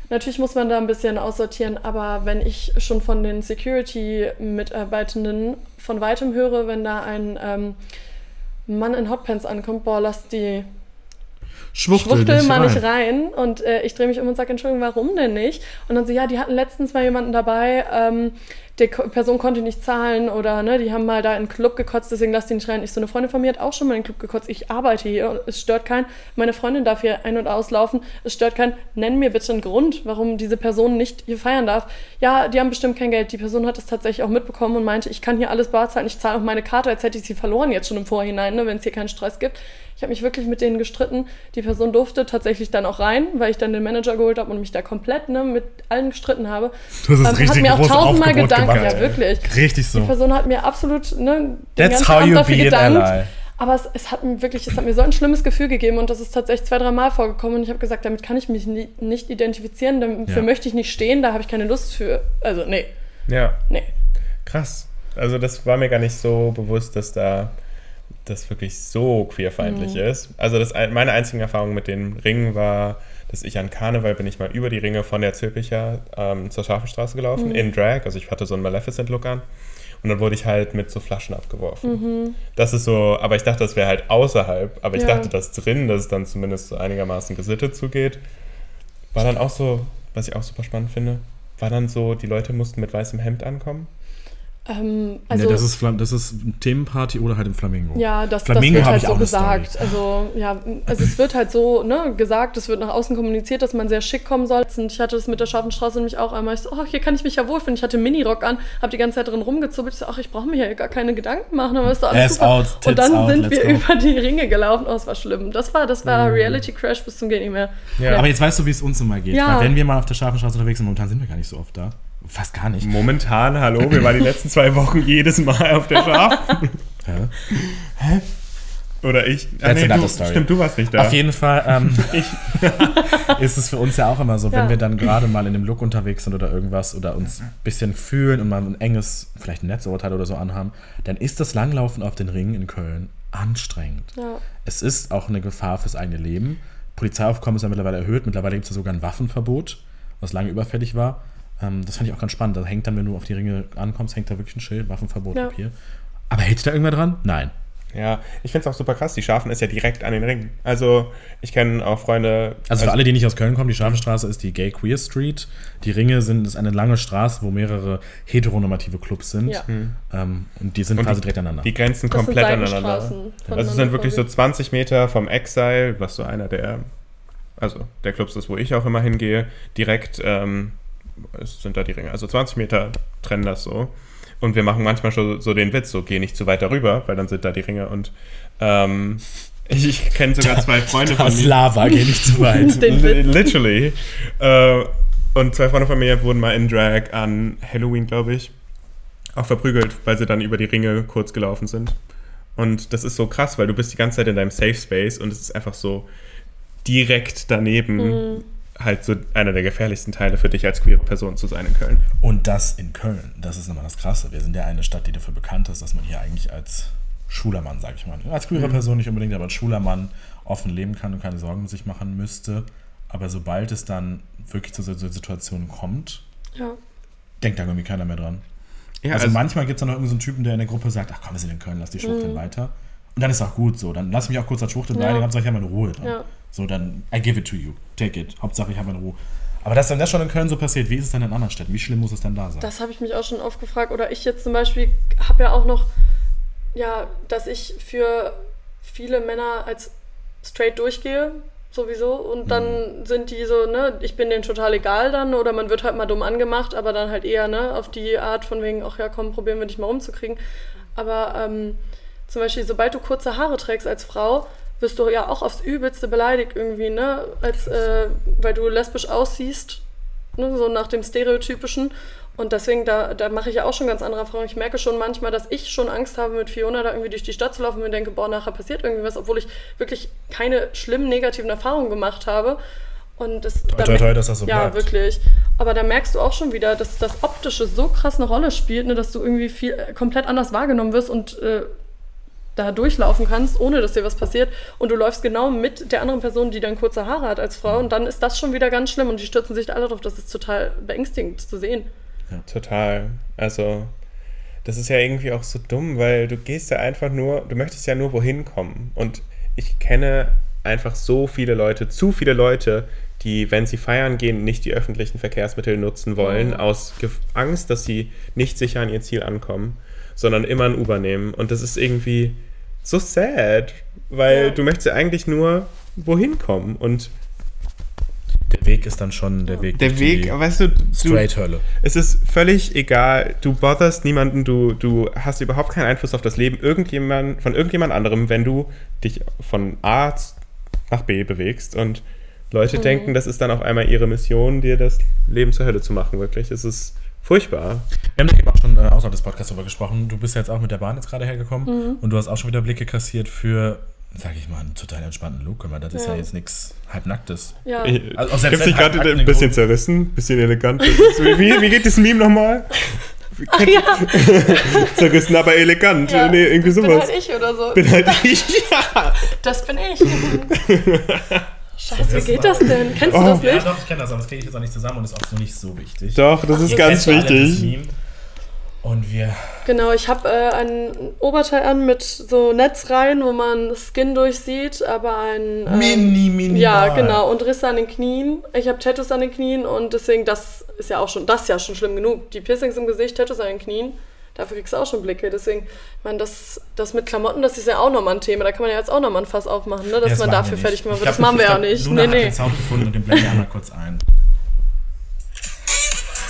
[0.09, 5.99] Natürlich muss man da ein bisschen aussortieren, aber wenn ich schon von den Security-Mitarbeitenden von
[5.99, 7.75] weitem höre, wenn da ein ähm,
[8.67, 10.63] Mann in Hotpants ankommt, boah, lass die
[11.73, 12.73] Schwuchtel, Schwuchtel mal rein.
[12.73, 13.27] nicht rein.
[13.27, 15.61] Und äh, ich drehe mich um und sage, Entschuldigung, warum denn nicht?
[15.89, 18.31] Und dann so, ja, die hatten letztens mal jemanden dabei, ähm,
[18.79, 22.11] die Person konnte nicht zahlen oder ne, die haben mal da in den Club gekotzt,
[22.11, 22.83] deswegen lass die nicht rein.
[22.83, 24.49] Ich so, eine Freundin von mir hat auch schon mal in den Club gekotzt.
[24.49, 26.05] Ich arbeite hier es stört keinen.
[26.35, 28.01] Meine Freundin darf hier ein- und auslaufen.
[28.25, 28.73] Es stört keinen.
[28.95, 31.87] Nenn mir bitte einen Grund, warum diese Person nicht hier feiern darf.
[32.19, 33.31] Ja, die haben bestimmt kein Geld.
[33.31, 36.07] Die Person hat es tatsächlich auch mitbekommen und meinte, ich kann hier alles bar zahlen.
[36.07, 38.65] Ich zahle auch meine Karte, als hätte ich sie verloren jetzt schon im Vorhinein, ne,
[38.65, 39.57] wenn es hier keinen Stress gibt.
[39.95, 41.25] Ich habe mich wirklich mit denen gestritten.
[41.55, 44.59] Die Person durfte tatsächlich dann auch rein, weil ich dann den Manager geholt habe und
[44.59, 46.71] mich da komplett ne, mit allen gestritten habe.
[46.89, 49.39] Hast es Ähm, hat richtig mir auch tausendmal gedankt, gemacht, ja wirklich.
[49.55, 50.05] Richtig Die so.
[50.05, 53.01] Person hat mir absolut ne, den That's how Abend you dafür be an gedankt.
[53.09, 53.23] ally.
[53.57, 56.09] Aber es, es hat mir wirklich, es hat mir so ein schlimmes Gefühl gegeben und
[56.09, 58.67] das ist tatsächlich zwei, drei Mal vorgekommen und ich habe gesagt, damit kann ich mich
[58.67, 60.41] nie, nicht identifizieren, dafür Ja.
[60.43, 62.21] möchte ich nicht stehen, da habe ich keine Lust für.
[62.41, 62.85] Also, nee,
[63.27, 63.83] Ja, nee.
[64.43, 64.87] krass.
[65.15, 67.49] Also das war mir gar nicht so bewusst, dass da
[68.25, 70.01] das wirklich so queerfeindlich Mhm.
[70.01, 70.29] ist.
[70.37, 72.97] Also das, meine einzige Erfahrung mit den Ringen war,
[73.35, 76.63] dass ich an Karneval bin ich mal über die Ringe von der Zülpicher ähm, zur
[76.63, 77.55] Scharfenstraße gelaufen, Mhm.
[77.55, 78.05] in Drag.
[78.05, 79.41] Also ich hatte so einen Maleficent-Look an.
[80.03, 82.35] Und dann wurde ich halt mit so Flaschen abgeworfen.
[82.55, 84.77] Das ist so, aber ich dachte, das wäre halt außerhalb.
[84.83, 85.09] Aber ich Mhm.
[85.09, 85.15] Ja.
[85.15, 88.19] dachte, dass drin, dass es dann zumindest so einigermaßen gesittet zugeht.
[89.13, 91.19] War dann auch so, was ich auch super spannend finde,
[91.59, 93.87] war dann so, die Leute mussten mit weißem Hemd ankommen.
[94.67, 97.99] Ähm, also, nee, das ist, das ist eine Themenparty oder halt im Flamingo.
[97.99, 99.79] Ja, das, das Flamingo wird halt ich so auch eine gesagt.
[99.79, 103.73] Also, ja, also es wird halt so ne, gesagt, es wird nach außen kommuniziert, dass
[103.73, 104.65] man sehr schick kommen soll.
[104.75, 106.55] Und ich hatte das mit der scharfen Straße nämlich auch einmal.
[106.55, 107.75] Ich so, oh, hier kann ich mich ja wohlfühlen.
[107.75, 109.93] Ich hatte Minirock an, habe die ganze Zeit drin rumgezuppelt.
[109.93, 112.33] Ich so, ach, ich brauche mir hier gar keine Gedanken machen, aber ist doch alles
[112.33, 112.47] super.
[112.47, 113.69] out, Und dann out, sind wir go.
[113.69, 114.87] über die Ringe gelaufen.
[114.89, 115.51] Oh, es war schlimm.
[115.51, 117.69] Das war, das war Reality Crash bis zum geht nicht mehr.
[117.99, 118.17] Ja.
[118.17, 119.35] Aber jetzt weißt du, wie es uns immer geht.
[119.35, 119.57] Ja.
[119.57, 121.49] Weil wenn wir mal auf der scharfen Straße unterwegs sind, momentan sind wir gar nicht
[121.49, 121.91] so oft da.
[122.27, 122.87] Fast gar nicht.
[122.87, 126.69] Momentan, hallo, wir waren die letzten zwei Wochen jedes Mal auf der Schafen.
[127.07, 127.29] Ja.
[129.07, 129.47] Oder ich.
[129.61, 130.07] Ah, nee, du.
[130.07, 131.01] Stimmt, du warst nicht da.
[131.03, 131.95] Auf jeden Fall ähm,
[133.39, 134.69] ist es für uns ja auch immer so, wenn Ja.
[134.69, 137.93] wir dann gerade mal in dem Look unterwegs sind oder irgendwas oder uns ein bisschen
[137.93, 140.71] fühlen und mal ein enges, vielleicht ein Netzoberteil oder so anhaben,
[141.03, 144.13] dann ist das Langlaufen auf den Ringen in Köln anstrengend.
[144.17, 144.39] Ja.
[144.65, 146.57] Es ist auch eine Gefahr fürs eigene Leben.
[146.95, 148.25] Polizeiaufkommen ist ja mittlerweile erhöht.
[148.25, 149.83] Mittlerweile gibt es ja sogar ein Waffenverbot,
[150.21, 151.21] was lange überfällig war.
[151.61, 152.57] Ähm, das fand ich auch ganz spannend.
[152.57, 155.35] Da hängt dann, wenn du auf die Ringe ankommst, hängt da wirklich ein Schild, Waffenverbot
[155.35, 155.47] Ja.
[155.47, 155.71] ab hier.
[156.29, 157.17] Aber hält sich da irgendwer dran?
[157.23, 157.51] Nein.
[157.93, 159.13] Ja, ich finde es auch super krass.
[159.13, 160.49] Die schaffen es ja direkt an den Ring.
[160.65, 162.57] Also, ich kenne auch Freunde.
[162.67, 165.47] Also für alle, die nicht aus Köln kommen, die Scharfenstraße ist die Gay Queer Street.
[165.85, 169.47] Die Ringe sind ist eine lange Straße, wo mehrere heteronormative Clubs sind.
[169.51, 169.63] Ja.
[170.11, 171.63] Ähm, und die sind Und quasi direkt aneinander.
[171.63, 172.95] Die grenzen Das komplett aneinander.
[173.49, 174.35] Also es sind wirklich so quasi.
[174.35, 176.79] 20 Meter vom Exile, was so einer der,
[177.55, 179.47] also der Clubs ist, wo ich auch immer hingehe,
[179.77, 180.73] direkt ähm,
[181.39, 182.11] es sind da die Ringe.
[182.11, 182.91] Also 20 Meter
[183.21, 183.89] trennen das so.
[184.41, 187.15] Und wir machen manchmal schon so den Witz, so geh nicht zu weit darüber, weil
[187.15, 187.87] dann sind da die Ringe.
[187.87, 188.11] Und
[188.59, 189.17] ähm,
[189.67, 191.47] ich, ich kenne sogar zwei Freunde von Das mir.
[191.47, 192.75] Lava, geh nicht zu weit.
[192.81, 193.93] Literally.
[194.39, 194.83] Äh,
[195.33, 198.51] und zwei Freunde von mir wurden mal in Drag an Halloween, glaube ich,
[199.35, 201.93] auch verprügelt, weil sie dann über die Ringe kurz gelaufen sind.
[202.55, 205.17] Und das ist so krass, weil du bist die ganze Zeit in deinem Safe Space
[205.17, 206.07] und es ist einfach so
[206.87, 208.43] direkt daneben Mhm.
[208.79, 212.03] Halt so einer der gefährlichsten Teile für dich als queere Person zu sein in Köln.
[212.21, 214.31] Und das in Köln, das ist nochmal das Krasse.
[214.31, 216.89] Wir sind ja eine Stadt, die dafür bekannt ist, dass man hier eigentlich als
[217.27, 220.09] schwuler Mann, sage ich mal, als queere Person nicht unbedingt, aber als schwuler Mann
[220.43, 222.63] offen leben kann und keine Sorgen um sich machen müsste.
[223.07, 224.21] Aber sobald es dann
[224.51, 226.23] wirklich zu so so Situationen kommt,
[226.53, 226.71] Ja.
[227.43, 228.41] denkt da irgendwie keiner mehr dran.
[229.01, 230.89] Ja, also, manchmal gibt es dann noch irgendeinen so einen Typen, der in der Gruppe
[230.91, 232.69] sagt, ach komm, wir sind in Köln, lass die Schwuchteln weiter.
[233.15, 233.93] Und dann ist auch gut so.
[233.93, 235.05] Dann lass mich auch kurz als Schwuchteln Ja.
[235.05, 235.91] beleidigen, Hauptsache ich habe meine Ruhe.
[235.93, 236.05] Dann.
[236.05, 236.23] Ja.
[236.51, 237.71] So, dann I give it to you.
[237.95, 238.35] Take it.
[238.41, 239.13] Hauptsache ich habe meine Ruhe.
[239.63, 241.49] Aber dass dann das schon in Köln so passiert, wie ist es dann in anderen
[241.49, 241.73] Städten?
[241.73, 242.59] Wie schlimm muss es denn da sein?
[242.61, 243.91] Das habe ich mich auch schon oft gefragt.
[243.91, 244.89] Oder ich jetzt zum Beispiel
[245.27, 245.87] habe ja auch noch,
[246.75, 248.33] ja, dass ich für
[248.83, 249.91] viele Männer als
[250.43, 251.31] straight durchgehe,
[251.71, 252.13] sowieso.
[252.13, 255.33] Und dann sind die so, ne, ich bin denen total egal dann.
[255.33, 258.45] Oder man wird halt mal dumm angemacht, aber dann halt eher, ne, auf die Art
[258.45, 260.37] von wegen, ach ja, komm, probieren wir dich mal rumzukriegen.
[260.95, 261.75] Aber ähm,
[262.27, 264.47] zum Beispiel, sobald du kurze Haare trägst als Frau,
[264.79, 267.25] wirst du ja auch aufs Übelste beleidigt irgendwie, ne?
[267.41, 268.07] Als, äh,
[268.41, 269.81] weil du lesbisch aussiehst,
[270.37, 270.57] ne?
[270.57, 271.91] so nach dem Stereotypischen.
[272.37, 274.47] Und deswegen, da, da mache ich ja auch schon ganz andere Erfahrungen.
[274.49, 277.31] Ich merke schon manchmal, dass ich schon Angst habe, mit Fiona da irgendwie durch die
[277.31, 279.47] Stadt zu laufen und mir denke, boah, nachher passiert irgendwie was, obwohl ich
[279.77, 282.57] wirklich keine schlimmen negativen Erfahrungen gemacht habe.
[283.15, 284.75] Und das, da toi, mer- toi, dass das so Ja, bleibt.
[284.75, 285.21] wirklich.
[285.57, 288.87] Aber da merkst du auch schon wieder, dass das Optische so krass eine Rolle spielt,
[288.87, 291.61] ne, dass du irgendwie viel, äh, komplett anders wahrgenommen wirst und äh,
[292.55, 294.49] da durchlaufen kannst, ohne dass dir was passiert.
[294.77, 297.79] Und du läufst genau mit der anderen Person, die dann kurze Haare hat als Frau.
[297.79, 299.09] Und dann ist das schon wieder ganz schlimm.
[299.09, 300.01] Und die stürzen sich alle drauf.
[300.01, 301.83] Das ist total beängstigend zu sehen.
[302.51, 303.11] Total.
[303.37, 303.85] Also,
[304.63, 307.85] das ist ja irgendwie auch so dumm, weil du gehst ja einfach nur, du möchtest
[307.87, 308.91] ja nur wohin kommen.
[308.95, 309.21] Und
[309.55, 310.29] ich kenne
[310.63, 312.87] einfach so viele Leute, zu viele Leute,
[313.21, 316.53] die, wenn sie feiern gehen, nicht die öffentlichen Verkehrsmittel nutzen wollen, Mhm.
[316.55, 316.93] aus
[317.33, 319.77] Angst, dass sie nicht sicher an ihr Ziel ankommen,
[320.15, 321.33] sondern immer ein Uber nehmen.
[321.33, 322.33] Und das ist irgendwie
[322.83, 323.73] so sad,
[324.09, 324.49] weil Ja.
[324.51, 326.75] du möchtest ja eigentlich nur wohin kommen.
[326.75, 327.09] Und
[328.51, 329.79] Der Weg ist dann schon der Weg.
[329.79, 331.59] der Weg, die weißt du, du Straight-Hölle.
[331.81, 333.35] es ist völlig egal.
[333.41, 337.91] Du botherst niemanden, du, du hast überhaupt keinen Einfluss auf das Leben irgendjemand, von irgendjemand
[337.91, 338.69] anderem, wenn du
[339.03, 340.13] dich von A
[340.91, 341.75] nach B bewegst.
[341.75, 342.01] Und
[342.51, 345.91] Leute denken, das ist dann auf einmal ihre Mission, dir das Leben zur Hölle zu
[345.91, 346.51] machen, wirklich.
[346.51, 346.95] Es ist
[347.25, 347.81] furchtbar.
[348.15, 350.07] Wir haben da eben auch schon äh, außerhalb des Podcasts darüber gesprochen.
[350.07, 352.37] Du bist ja jetzt auch mit der Bahn jetzt gerade hergekommen und du hast auch
[352.37, 353.79] schon wieder Blicke kassiert für,
[354.15, 355.59] sag ich mal, einen total entspannten Look.
[355.59, 356.17] Guck mal, das ist ja Ja.
[356.19, 357.55] jetzt nichts halbnacktes.
[357.65, 357.83] Ja.
[357.85, 360.81] Ich, Also selbst Gibt's dich wenn gerade ein bisschen groß- zerrissen, bisschen elegant.
[360.83, 362.63] Wie, wie geht das Meme nochmal?
[364.95, 366.09] Zerrissen, aber elegant.
[366.11, 366.87] Ja, nee, irgendwie sowas.
[366.89, 367.73] Bin halt ich oder so.
[367.73, 368.45] Bin halt ich.
[368.71, 369.13] Ja.
[369.41, 369.99] Das bin ich.
[371.77, 372.95] Scheiße, wie geht das denn?
[372.95, 373.25] Kennst du Oh.
[373.25, 373.67] das Ja, nicht?
[373.67, 375.29] doch, ich kenne das, aber das kriege ich jetzt auch nicht zusammen und ist auch
[375.29, 376.13] so nicht so wichtig.
[376.15, 377.79] Doch, das ist Ihr ganz wichtig.
[378.81, 384.13] Und wir Genau, ich habe äh, ein Oberteil an mit so Netzreihen, wo man Skin
[384.13, 385.65] durchsieht, aber ein...
[385.67, 386.59] ähm, mini, mini.
[386.59, 387.31] Ja, genau.
[387.31, 388.43] Und Risse an den Knien.
[388.53, 391.47] Ich habe Tattoos an den Knien und deswegen, das ist ja auch schon, das ist
[391.49, 392.29] ja schon schlimm genug.
[392.29, 393.93] Die Piercings im Gesicht, Tattoos an den Knien,
[394.35, 395.29] dafür kriegst du auch schon Blicke.
[395.29, 398.43] Deswegen, ich meine, das, das mit Klamotten, das ist ja auch nochmal ein Thema.
[398.43, 399.99] Da kann man ja jetzt auch nochmal ein Fass aufmachen, ne?
[399.99, 401.09] dass Ja, man machen dafür fertig gemacht Ich wird.
[401.09, 401.85] Das machen wir ich ja nicht.
[401.85, 402.23] Luna Nee, hat nee.
[402.23, 403.99] den Sound gefunden und den blenden wir einmal kurz ein.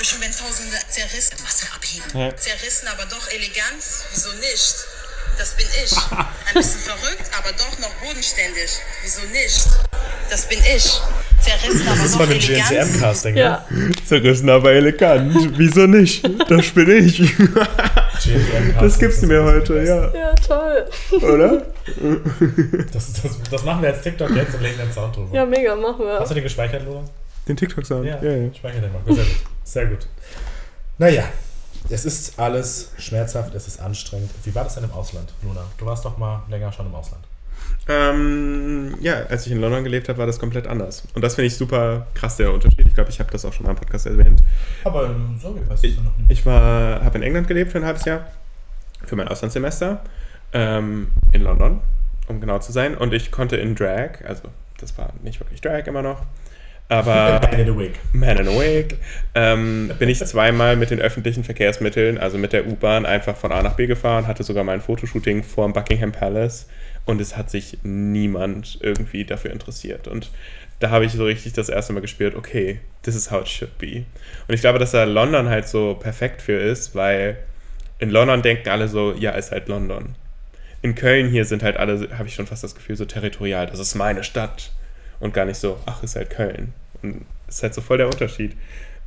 [0.02, 2.06] Schon wenn tausende zerrissen, Masse abheben.
[2.14, 2.36] Ja.
[2.36, 3.82] Zerrissen, aber doch elegant.
[4.14, 4.76] Wieso nicht?
[5.38, 5.92] Das bin ich.
[6.12, 8.70] Ein bisschen verrückt, aber doch noch bodenständig.
[9.04, 9.68] Wieso nicht?
[10.30, 11.02] Das bin ich.
[11.42, 12.70] Zerrissen, aber Das ist von dem elegant.
[12.70, 13.66] GNTM-Casting, Ja,
[14.08, 15.58] Zerrissen, aber elegant.
[15.58, 16.28] Wieso nicht?
[16.50, 17.34] Das bin ich.
[18.80, 20.12] Das gibst du mir heute, ja.
[20.14, 20.86] ja, toll.
[21.22, 21.62] Oder?
[22.92, 25.36] Das, das, das machen wir als TikTok jetzt und legen den Sound drüber.
[25.36, 26.18] Ja, mega, machen wir.
[26.20, 27.04] Hast du den gespeichert, Luna?
[27.48, 28.06] Den TikTok-Sound.
[28.06, 28.54] Ja, Ja, ja.
[28.54, 29.02] speicher den mal.
[29.06, 29.36] Sehr gut.
[29.64, 30.08] Sehr gut.
[30.98, 31.26] Naja,
[31.90, 34.32] es ist alles schmerzhaft, es ist anstrengend.
[34.44, 35.62] Wie war das denn im Ausland, Luna?
[35.78, 37.24] Du warst doch mal länger schon im Ausland.
[37.88, 41.04] Ähm, ja, als ich in London gelebt habe, war das komplett anders.
[41.14, 42.88] Und das finde ich super krass, der Unterschied.
[42.88, 44.42] Ich glaube, ich habe das auch schon mal im Podcast erwähnt.
[44.84, 46.30] Aber ähm, so, wie weißt du noch nicht.
[46.30, 48.28] ich war, habe in England gelebt für ein halbes Jahr,
[49.06, 50.02] für mein Auslandssemester.
[50.54, 51.82] ähm, in London,
[52.28, 52.96] um genau zu sein.
[52.96, 54.44] Und ich konnte in Drag, also
[54.80, 56.22] das war nicht wirklich Drag immer noch,
[56.90, 58.00] aber Man in a Wig.
[58.14, 58.98] Man in a Wig,
[59.34, 63.62] ähm, bin ich zweimal mit den öffentlichen Verkehrsmitteln, also mit der U-Bahn, einfach von A
[63.62, 66.68] nach B gefahren, hatte sogar mal ein Fotoshooting vor dem Buckingham Palace
[67.06, 70.08] und es hat sich niemand irgendwie dafür interessiert.
[70.08, 70.32] Und
[70.80, 73.78] da habe ich so richtig das erste Mal gespürt, okay, this is how it should
[73.78, 74.06] be.
[74.48, 77.38] Und ich glaube, dass da London halt so perfekt für ist, weil
[78.00, 80.16] in London denken alle so, ja, ist halt London.
[80.82, 83.80] In Köln hier sind halt alle, habe ich schon fast das Gefühl, so territorial, das
[83.80, 84.72] ist meine Stadt.
[85.26, 86.72] Und gar nicht so, ach, ist halt Köln.
[87.02, 88.56] Und ist halt so voll der Unterschied.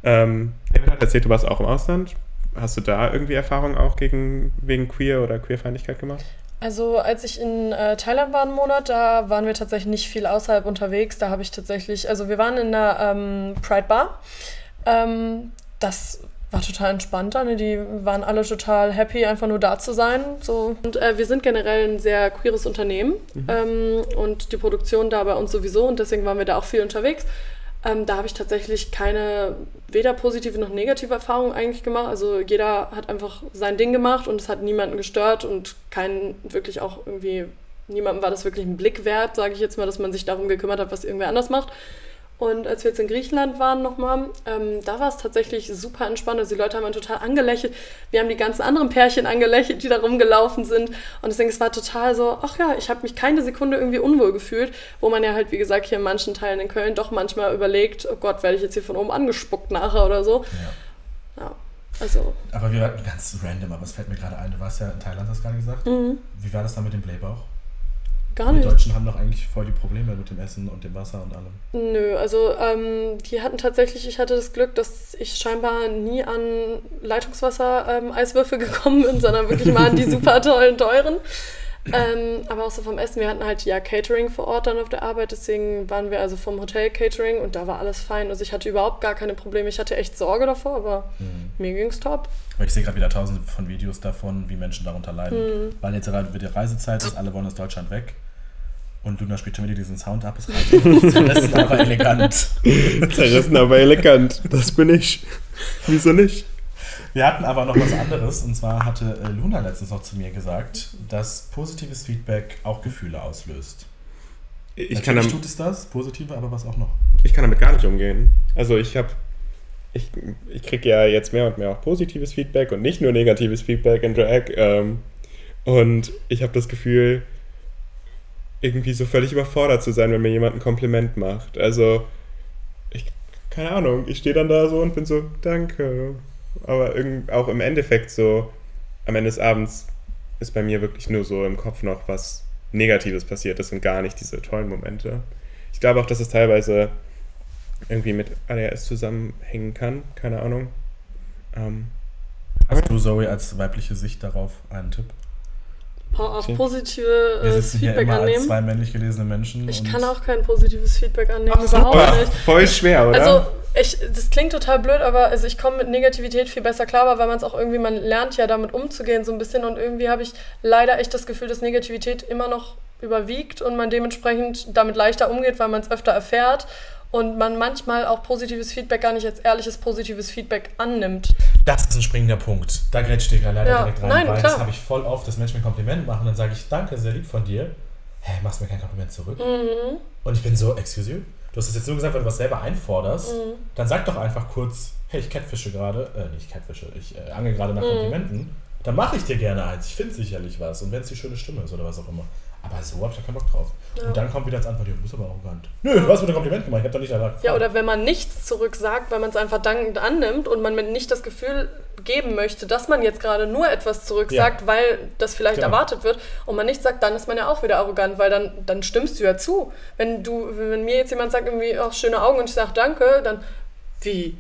[0.03, 2.17] Ähm, David hat erzählt, du warst auch im Ausland.
[2.57, 6.25] Hast du da irgendwie Erfahrungen auch gegen, wegen Queer oder Queerfeindlichkeit gemacht?
[6.59, 10.27] Also als ich in äh, Thailand war einen Monat, da waren wir tatsächlich nicht viel
[10.27, 11.19] außerhalb unterwegs.
[11.19, 14.19] Da habe ich tatsächlich, also wir waren in einer ähm, Pride Bar.
[14.87, 17.45] Ähm, das war total entspannt da.
[17.45, 17.57] Ne?
[17.57, 20.25] Die waren alle total happy, einfach nur da zu sein.
[20.41, 20.77] So.
[20.83, 23.15] Und äh, wir sind generell ein sehr queeres Unternehmen
[23.49, 26.81] ähm, und die Produktion da bei uns sowieso und deswegen waren wir da auch viel
[26.81, 27.27] unterwegs.
[27.85, 29.55] Ähm, da habe ich tatsächlich keine
[29.89, 32.09] weder positive noch negative Erfahrungen eigentlich gemacht.
[32.09, 36.81] Also jeder hat einfach sein Ding gemacht und es hat niemanden gestört und keinen wirklich
[36.81, 37.45] auch irgendwie,
[37.87, 40.49] niemandem war das wirklich ein Blick wert, sage ich jetzt mal, dass man sich darum
[40.49, 41.73] gekümmert hat, was irgendwer anders macht.
[42.39, 46.39] Und als wir jetzt in Griechenland waren nochmal, ähm, da war es tatsächlich super entspannt.
[46.39, 47.75] Also die Leute haben einen total angelächelt.
[48.13, 50.91] Wir haben die ganzen anderen Pärchen angelächelt, die da rumgelaufen sind.
[51.21, 54.33] Und deswegen, es war total so, ach ja, ich habe mich keine Sekunde irgendwie unwohl
[54.33, 57.53] gefühlt, wo man ja halt, wie gesagt, hier in manchen Teilen in Köln doch manchmal
[57.53, 60.45] überlegt, oh Gott, werde ich jetzt hier von oben angespuckt nachher oder so.
[61.37, 61.43] Ja.
[61.43, 61.55] Ja,
[62.01, 64.91] also Aber wir hatten ganz random, aber es fällt mir gerade ein, du warst ja
[64.91, 65.87] in Thailand, hast du gerade gesagt.
[65.87, 67.45] Wie war das da mit dem Blähbauch?
[68.39, 68.71] Gar Die nicht.
[68.71, 71.93] Deutschen haben doch eigentlich voll die Probleme mit dem Essen und dem Wasser und allem.
[71.93, 76.41] Nö, also ähm, die hatten tatsächlich, ich hatte das Glück, dass ich scheinbar nie an
[77.03, 81.17] Leitungswasser-Eiswürfel gekommen bin, sondern wirklich mal an die super tollen, teuren.
[81.93, 84.89] Ähm, aber auch so vom Essen, wir hatten halt ja Catering vor Ort dann auf
[84.89, 88.29] der Arbeit, deswegen waren wir also vom Hotel Catering und da war alles fein.
[88.29, 89.69] Also ich hatte überhaupt gar keine Probleme.
[89.69, 91.11] Ich hatte echt Sorge davor, aber
[91.59, 92.29] mir ging's top.
[92.57, 95.39] Aber ich sehe gerade wieder tausende von Videos davon, wie Menschen darunter leiden.
[95.39, 95.71] Mhm.
[95.81, 98.15] Weil jetzt gerade wieder Reisezeit ist, alle wollen aus Deutschland weg.
[99.03, 100.73] Und Luna spielt schon wieder diesen Sound ab, es reicht.
[100.73, 102.35] Ist aber elegant.
[103.13, 104.43] Zerrissen, aber elegant.
[104.51, 105.25] Das bin ich.
[105.87, 106.45] Wieso nicht?
[107.15, 108.43] Wir hatten aber noch was anderes.
[108.43, 113.23] Und zwar hatte äh, Luna letztens noch zu mir gesagt, dass positives Feedback auch Gefühle
[113.23, 113.87] auslöst.
[114.77, 116.91] Ich Natürlich kann, damit, tut es das, positive, aber was auch noch.
[117.25, 118.31] ich kann damit gar nicht umgehen.
[118.55, 119.09] Also ich habe,
[119.93, 120.11] ich,
[120.49, 124.05] ich kriege ja jetzt mehr und mehr auch positives Feedback und nicht nur negatives Feedback
[124.05, 124.45] in Drag.
[124.55, 125.01] Ähm,
[125.65, 127.23] und ich habe das Gefühl,
[128.61, 131.59] irgendwie so völlig überfordert zu sein, wenn mir jemand ein Kompliment macht.
[131.59, 132.07] Also,
[132.91, 133.07] ich,
[133.51, 136.15] keine Ahnung, ich stehe dann da so und bin so, danke.
[136.65, 136.95] Aber
[137.31, 138.53] auch im Endeffekt so,
[139.07, 139.87] am Ende des Abends
[140.41, 143.59] ist bei mir wirklich nur so im Kopf noch was Negatives passiert.
[143.59, 145.23] Das sind gar nicht diese tollen Momente.
[145.73, 146.91] Ich glaube auch, dass es teilweise
[147.89, 150.03] irgendwie mit ADHS zusammenhängen kann.
[150.17, 150.69] Keine Ahnung.
[151.57, 151.87] Ähm,
[152.69, 155.07] Hast du, Zoe, als weibliche Sicht darauf einen Tipp?
[156.17, 156.57] Auf Okay.
[157.53, 158.45] Sitzen hier Feedback immer als annehmen.
[158.45, 159.69] zwei männlich gelesene Menschen.
[159.69, 162.17] Ich kann auch kein positives Feedback annehmen, Ach, überhaupt super.
[162.17, 162.33] nicht.
[162.45, 163.21] Voll schwer, oder?
[163.21, 163.47] Also,
[163.81, 167.27] ich, das klingt total blöd, aber also ich komme mit Negativität viel besser klar, weil
[167.29, 170.23] man es auch irgendwie, man lernt ja damit umzugehen so ein bisschen und irgendwie habe
[170.23, 170.33] ich
[170.63, 175.61] leider echt das Gefühl, dass Negativität immer noch überwiegt und man dementsprechend damit leichter umgeht,
[175.61, 176.67] weil man es öfter erfährt
[177.11, 181.35] und man manchmal auch positives Feedback gar nicht als ehrliches positives Feedback annimmt.
[181.65, 182.83] Das ist ein springender Punkt.
[182.93, 184.53] Da grätscht dir gerade leider Ja, direkt rein, nein, weil klar.
[184.53, 186.97] das habe ich voll oft, dass Menschen mir ein Kompliment machen dann sage ich, danke,
[186.99, 187.71] sehr lieb von dir.
[188.21, 189.39] Hä, machst mir kein Kompliment zurück?
[189.39, 189.99] Mhm.
[190.25, 191.19] Und ich bin so, excuse you?
[191.53, 193.33] Du hast es jetzt so gesagt, weil du was selber einforderst.
[193.33, 193.55] Mhm.
[193.75, 197.55] Dann sag doch einfach kurz, hey, ich catfische gerade, äh, nicht catfische, ich äh, angel
[197.55, 197.79] gerade Mhm.
[197.81, 198.57] nach Komplimenten.
[198.83, 199.87] Dann mache ich dir gerne eins.
[199.87, 200.83] Ich finde sicherlich was.
[200.83, 202.25] Und wenn es die schöne Stimme ist oder was auch immer.
[202.71, 203.69] Aber so habe ich da keinen Bock drauf.
[204.07, 205.69] Und dann kommt wieder als Antwort, ja, du bist aber arrogant.
[205.83, 207.85] Nö, du hast mir ein Kompliment gemacht, ich habe doch nicht danach Ja, oder wenn
[207.85, 211.23] man nichts zurück sagt, weil man es einfach dankend annimmt und man mir nicht das
[211.25, 211.69] Gefühl
[212.05, 214.45] geben möchte, dass man jetzt gerade nur etwas zurück Ja.
[214.45, 215.67] sagt, weil das vielleicht Genau.
[215.69, 218.53] erwartet wird und man nicht sagt, dann ist man ja auch wieder arrogant, weil dann,
[218.67, 219.73] dann stimmst du ja zu.
[219.97, 223.21] Wenn du, wenn mir jetzt jemand sagt irgendwie, ach, schöne Augen und ich sage danke,
[223.25, 223.43] dann
[224.03, 224.37] wie?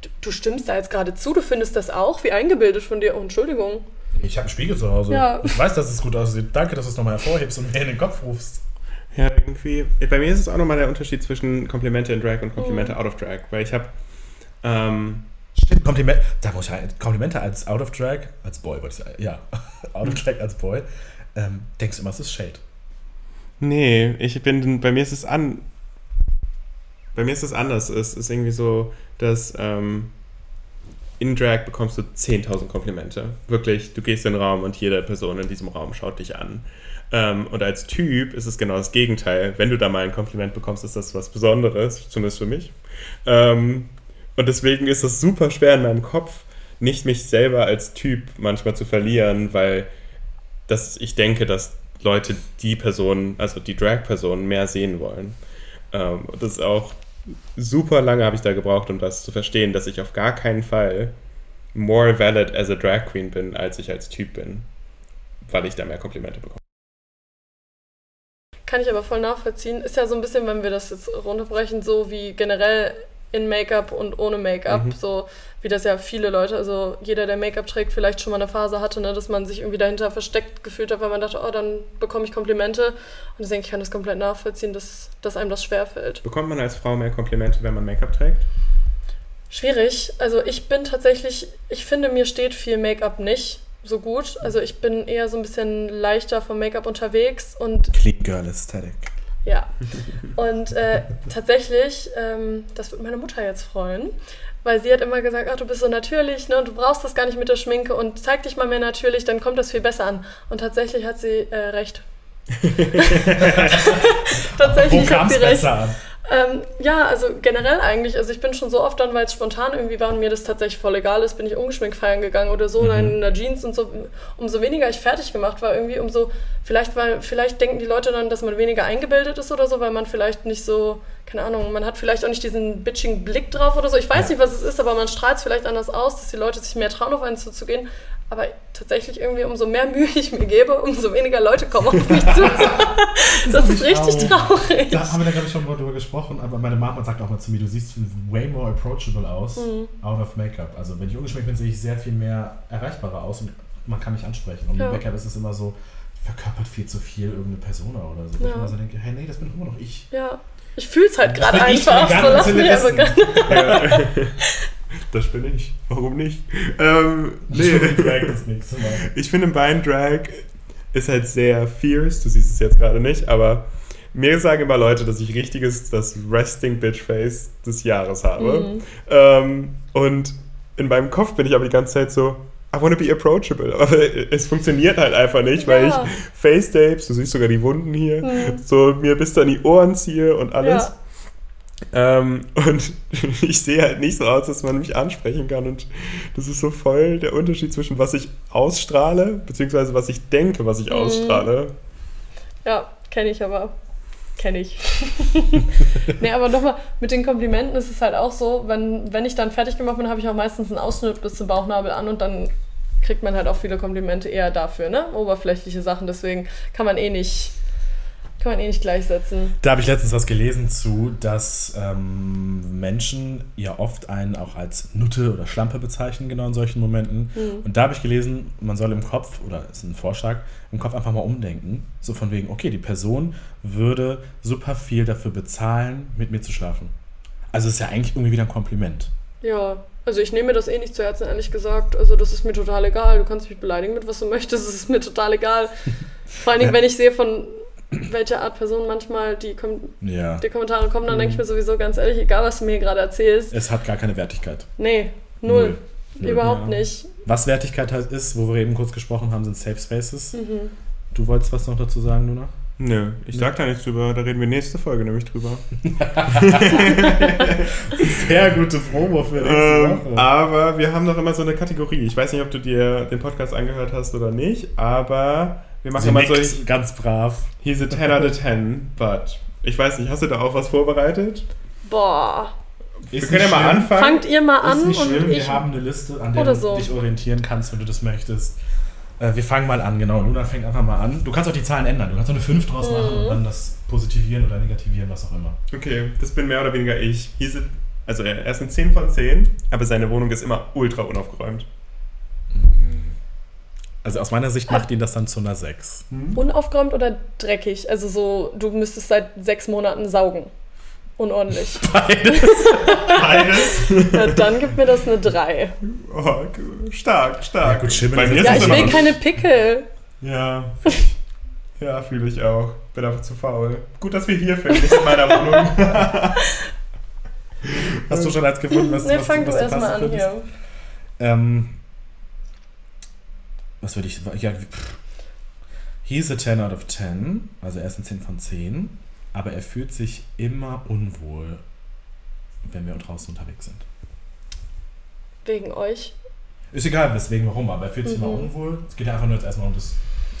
[0.00, 2.24] Du, du stimmst da jetzt gerade zu, du findest das auch?
[2.24, 3.14] Wie eingebildet von dir?
[3.16, 3.84] Oh, Entschuldigung.
[4.22, 5.12] Ich habe einen Spiegel zu Hause.
[5.12, 5.40] Ja.
[5.42, 6.46] Ich weiß, dass es gut aussieht.
[6.52, 8.62] Danke, dass du es nochmal hervorhebst und mir in den Kopf rufst.
[9.16, 9.84] Ja, irgendwie.
[10.08, 13.06] Bei mir ist es auch nochmal der Unterschied zwischen Komplimente in Drag und Komplimente out
[13.06, 13.40] of Drag.
[13.50, 13.86] Weil ich habe.
[14.62, 15.24] Ähm,
[15.62, 16.88] Stimmt, Kompliment, da muss ich rein.
[16.98, 19.22] Komplimente als Out of Drag, als Boy, wollte ich sagen.
[19.22, 19.38] Ja,
[19.92, 20.82] Out of Drag als Boy.
[21.36, 22.54] Ähm, denkst du immer, es ist Shade.
[23.60, 24.80] nee, ich bin.
[24.80, 25.58] Bei mir ist es an.
[27.14, 27.90] Bei mir ist es anders.
[27.90, 29.52] Es ist irgendwie so, dass.
[29.58, 30.10] Ähm,
[31.22, 33.26] in Drag bekommst du 10.000 Komplimente.
[33.46, 36.64] Wirklich, du gehst in den Raum und jede Person in diesem Raum schaut dich an.
[37.12, 39.54] Ähm, und als Typ ist es genau das Gegenteil.
[39.56, 42.72] Wenn du da mal ein Kompliment bekommst, ist das was Besonderes, zumindest für mich.
[43.24, 43.88] Ähm,
[44.34, 46.40] und deswegen ist es super schwer in meinem Kopf,
[46.80, 49.86] nicht mich selber als Typ manchmal zu verlieren, weil
[50.66, 55.36] das, ich denke, dass Leute die Person, also die Drag-Person, mehr sehen wollen.
[55.92, 56.92] Ähm, das ist auch
[57.56, 60.62] super lange habe ich da gebraucht, um das zu verstehen, dass ich auf gar keinen
[60.62, 61.12] Fall
[61.74, 64.62] more valid as a Drag Queen bin, als ich als Typ bin,
[65.50, 66.58] weil ich da mehr Komplimente bekomme.
[68.66, 69.82] Kann ich aber voll nachvollziehen.
[69.82, 72.94] Ist ja so ein bisschen, wenn wir das jetzt runterbrechen, so wie generell
[73.32, 74.84] in Make-up und ohne Make-up.
[74.84, 74.92] Mhm.
[74.92, 75.28] So
[75.62, 78.80] wie das ja viele Leute, also jeder, der Make-up trägt, vielleicht schon mal eine Phase
[78.80, 81.78] hatte, ne, dass man sich irgendwie dahinter versteckt gefühlt hat, weil man dachte, oh, dann
[82.00, 82.88] bekomme ich Komplimente.
[82.88, 86.22] Und deswegen ich kann das komplett nachvollziehen, dass, dass einem das schwerfällt.
[86.22, 88.38] Bekommt man als Frau mehr Komplimente, wenn man Make-up trägt?
[89.48, 90.12] Schwierig.
[90.18, 94.36] Also ich bin tatsächlich, ich finde, mir steht viel Make-up nicht so gut.
[94.40, 98.94] Also ich bin eher so ein bisschen leichter vom Make-up unterwegs und Clean Girl Aesthetic.
[99.44, 99.66] Ja.
[100.36, 104.10] Und äh, tatsächlich, ähm, das wird meine Mutter jetzt freuen,
[104.62, 107.14] weil sie hat immer gesagt, ach, du bist so natürlich, ne, und du brauchst das
[107.14, 109.80] gar nicht mit der Schminke und zeig dich mal mehr natürlich, dann kommt das viel
[109.80, 110.24] besser an.
[110.48, 112.02] Und tatsächlich hat sie äh, recht.
[114.58, 115.50] tatsächlich Wo hat sie recht.
[115.50, 115.94] besser an?
[116.32, 118.16] Ähm, ja, also generell eigentlich.
[118.16, 120.44] Also ich bin schon so oft dann, weil es spontan irgendwie war und mir das
[120.44, 123.66] tatsächlich voll egal ist, bin ich ungeschminkt feiern gegangen oder so, oder in einer Jeans
[123.66, 123.90] und so.
[124.38, 126.30] Umso weniger ich fertig gemacht war, irgendwie umso,
[126.64, 129.90] vielleicht, weil, vielleicht denken die Leute dann, dass man weniger eingebildet ist oder so, weil
[129.90, 133.76] man vielleicht nicht so, keine Ahnung, man hat vielleicht auch nicht diesen bitchigen Blick drauf
[133.76, 133.98] oder so.
[133.98, 136.38] Ich weiß nicht, was es ist, aber man strahlt es vielleicht anders aus, dass die
[136.38, 137.88] Leute sich mehr trauen, auf einen zuzugehen.
[138.32, 142.24] Aber tatsächlich irgendwie, umso mehr Mühe ich mir gebe, umso weniger Leute kommen auf mich
[142.34, 142.50] zu.
[143.52, 144.46] Das ist richtig auch.
[144.48, 144.88] traurig.
[144.90, 147.28] Da haben wir da, glaube ich, schon mal drüber gesprochen, aber meine Mama sagt auch
[147.28, 147.94] mal zu mir, du siehst
[148.30, 149.88] way more approachable aus, Mhm.
[150.00, 150.72] out of Make-up.
[150.78, 153.50] Also wenn ich ungeschminkt bin, sehe ich sehr viel mehr erreichbarer aus und
[153.86, 154.66] man kann mich ansprechen.
[154.70, 154.84] Und Ja.
[154.84, 155.74] mit Make-up ist es immer so,
[156.24, 158.42] verkörpert viel zu viel irgendeine Persona oder so.
[158.42, 158.50] Ja.
[158.50, 160.06] ich immer so denke, hey, nee, das bin doch immer noch ich.
[160.10, 160.38] Ja,
[160.76, 162.08] ich fühle es halt gerade einfach.
[162.08, 162.92] So, lass mich einfach
[165.12, 165.72] Das bin ich.
[165.88, 166.42] Warum nicht?
[166.78, 167.78] Ähm, nee.
[167.96, 168.90] Drag das nächste Mal.
[169.14, 170.20] Ich finde, Bein Drag
[170.94, 172.22] ist halt sehr fierce.
[172.22, 173.66] Du siehst es jetzt gerade nicht, aber
[174.14, 178.60] mir sagen immer Leute, dass ich richtiges, das Resting Bitch Face des Jahres habe.
[178.60, 178.80] Mhm.
[179.10, 180.34] Ähm, und
[180.76, 182.36] in meinem Kopf bin ich aber die ganze Zeit so,
[182.74, 183.74] I wanna be approachable.
[183.78, 183.98] Aber
[184.32, 186.06] es funktioniert halt einfach nicht, weil Ja.
[186.06, 186.10] ich
[186.40, 188.58] Face-Tapes, du siehst sogar die Wunden hier, Mhm.
[188.64, 190.90] so mir bis an die Ohren ziehe und alles.
[191.92, 192.92] Ähm, und
[193.42, 195.66] ich sehe halt nicht so aus, dass man mich ansprechen kann.
[195.66, 195.86] Und
[196.36, 200.80] das ist so voll der Unterschied zwischen was ich ausstrahle, beziehungsweise was ich denke, was
[200.80, 200.96] ich Mhm.
[200.96, 201.66] ausstrahle.
[202.64, 203.72] Ja, kenne ich aber.
[204.38, 204.78] Kenne ich.
[206.20, 209.50] nee, aber nochmal, mit den Komplimenten ist es halt auch so, wenn, wenn ich dann
[209.50, 212.48] fertig gemacht bin, habe ich auch meistens einen Ausschnitt bis zum Bauchnabel an und dann
[213.02, 215.06] kriegt man halt auch viele Komplimente eher dafür, ne?
[215.12, 217.50] Oberflächliche Sachen, deswegen kann man eh nicht,
[218.42, 219.54] kann man eh nicht gleichsetzen.
[219.62, 224.88] Da habe ich letztens was gelesen zu, dass ähm, Menschen ja oft einen auch als
[224.94, 227.30] Nutte oder Schlampe bezeichnen, genau in solchen Momenten.
[227.64, 230.38] Und da habe ich gelesen, man soll im Kopf, oder ist ein Vorschlag,
[230.72, 231.84] im Kopf einfach mal umdenken.
[232.00, 236.88] So von wegen, okay, die Person würde super viel dafür bezahlen, mit mir zu schlafen.
[237.52, 239.10] Also ist ja eigentlich irgendwie wieder ein Kompliment.
[239.42, 241.94] Ja, also ich nehme mir das eh nicht zu Herzen, ehrlich gesagt.
[241.94, 243.18] Also das ist mir total egal.
[243.18, 245.68] Du kannst mich beleidigen mit was du möchtest, es ist mir total egal.
[246.26, 247.46] Vor allen Dingen, wenn ich sehe, von
[248.10, 250.38] welcher Art Person manchmal die, Kom Ja.
[250.38, 253.00] die Kommentare kommen, dann denke ich mir sowieso ganz ehrlich, egal was du mir gerade
[253.00, 253.52] erzählst.
[253.54, 254.64] Es hat gar keine Wertigkeit.
[254.78, 255.62] Nee, null.
[255.62, 255.74] Null.
[256.20, 256.78] Null, Überhaupt ja.
[256.78, 257.06] nicht.
[257.24, 260.34] Was Wertigkeit halt ist, wo wir eben kurz gesprochen haben, sind Safe Spaces.
[260.34, 260.70] Mhm.
[261.14, 262.48] Du wolltest was noch dazu sagen, Luna?
[262.78, 265.50] Nö, ich sag da nichts drüber, da reden wir nächste Folge nämlich drüber.
[268.28, 272.00] Sehr gute Promo für Ähm, aber wir haben noch immer so eine Kategorie.
[272.06, 276.02] Ich weiß nicht, ob du dir den Podcast angehört hast oder nicht, aber wir machen
[276.02, 277.38] Sie immer so, ganz brav.
[277.62, 280.68] he's a 10 out of 10, but ich weiß nicht, hast du da auch was
[280.68, 281.44] vorbereitet?
[281.90, 282.52] Boah.
[283.10, 284.02] wir können ja mal anfangen.
[284.02, 285.48] Fangt ihr mal an Ist nicht schlimm, und wir ich.
[285.48, 286.76] haben eine Liste, an der du so.
[286.76, 288.58] dich orientieren kannst, wenn du das möchtest.
[289.18, 290.20] Äh, wir fangen mal an, genau.
[290.20, 291.22] Luna fängt einfach mal an.
[291.22, 292.10] Du kannst auch die Zahlen ändern.
[292.10, 292.96] Du kannst auch eine 5 draus Mhm.
[292.96, 295.52] machen und dann das positivieren oder negativieren, was auch immer.
[295.74, 297.30] Okay, das bin mehr oder weniger ich.
[297.38, 297.60] He's a,
[298.06, 301.66] also er ist eine 10 von 10, aber seine Wohnung ist immer ultra unaufgeräumt.
[304.04, 306.06] Also aus meiner Sicht macht ihn das dann zu einer 6.
[306.34, 307.88] Unaufgeräumt oder dreckig?
[307.88, 310.46] Also so, du müsstest seit sechs Monaten saugen.
[311.18, 311.78] Unordentlich.
[311.92, 313.88] Beides.
[314.12, 315.72] ja, dann gibt mir das eine 3.
[316.12, 316.46] Oh,
[316.90, 317.74] stark, stark.
[317.74, 319.84] Ja, gut, Schimmel Bei ist mir Ja, ich will keine Pickel.
[320.20, 320.64] Ja,
[321.80, 322.72] ja fühle ich auch.
[322.94, 323.76] Bin einfach zu faul.
[324.00, 325.68] Gut, dass wir hier filmen, nicht in meiner Wohnung.
[328.10, 330.28] Hast du schon als gefunden, was, Nee, was, fang was du erstmal an findest?
[330.28, 330.42] hier.
[331.20, 331.68] Ähm,
[333.82, 334.20] was würde ich.
[334.40, 334.94] Ja, pff.
[336.04, 337.48] he's a 10 out of 10.
[337.60, 338.88] Also er ist ein 10 von 10.
[339.34, 341.58] Aber er fühlt sich immer unwohl,
[342.72, 343.76] wenn wir draußen unterwegs sind.
[345.44, 346.14] Wegen euch.
[346.72, 348.24] Ist egal, weswegen, warum, aber er fühlt sich Mhm.
[348.24, 348.78] immer unwohl.
[348.88, 349.94] Es geht ja einfach nur jetzt erstmal um das.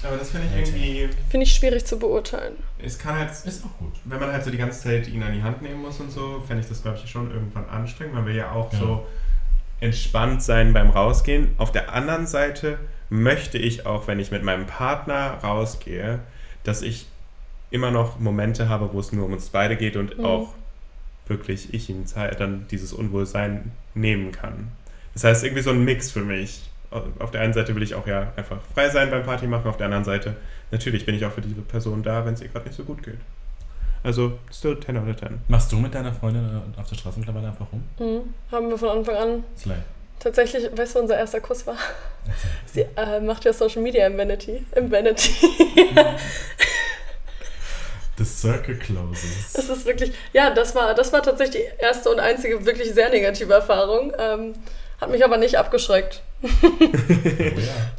[0.04, 1.08] Aber das finde ich irgendwie.
[1.30, 2.54] Finde ich schwierig zu beurteilen.
[2.78, 3.30] Es kann halt.
[3.30, 3.92] Ist auch gut.
[4.04, 6.42] Wenn man halt so die ganze Zeit ihn an die Hand nehmen muss und so,
[6.46, 8.14] fände ich das, glaube ich, schon irgendwann anstrengend.
[8.14, 8.78] Man will ja auch Ja.
[8.80, 9.06] so
[9.80, 11.54] entspannt sein beim Rausgehen.
[11.58, 12.78] Auf der anderen Seite
[13.10, 16.20] möchte ich auch, wenn ich mit meinem Partner rausgehe,
[16.64, 17.06] dass ich
[17.70, 20.24] immer noch Momente habe, wo es nur um uns beide geht und Mhm.
[20.24, 20.54] auch
[21.26, 24.68] wirklich ich ihm Zeit, dann dieses Unwohlsein nehmen kann.
[25.14, 26.68] Das heißt, irgendwie so ein Mix für mich.
[27.18, 29.78] Auf der einen Seite will ich auch ja einfach frei sein beim Party machen, auf
[29.78, 30.36] der anderen Seite
[30.70, 33.02] natürlich bin ich auch für diese Person da, wenn es ihr gerade nicht so gut
[33.02, 33.18] geht.
[34.02, 35.38] Also, still 10 out of 10.
[35.48, 37.84] Machst du mit deiner Freundin äh, auf der Straße mittlerweile einfach rum?
[38.00, 38.34] Mhm.
[38.50, 39.44] Haben wir von Anfang an.
[39.56, 39.76] Slay.
[40.22, 41.76] Tatsächlich, weißt du, unser erster Kuss war?
[42.72, 44.64] Sie äh, macht ja Social Media im Vanity.
[44.76, 45.32] Im Vanity.
[48.18, 49.52] The circle closes.
[49.54, 53.08] Das ist wirklich, ja, das war, das war tatsächlich die erste und einzige wirklich sehr
[53.08, 54.12] negative Erfahrung.
[54.18, 54.54] Ähm,
[55.00, 56.22] hat mich aber nicht abgeschreckt.
[56.62, 56.68] oh.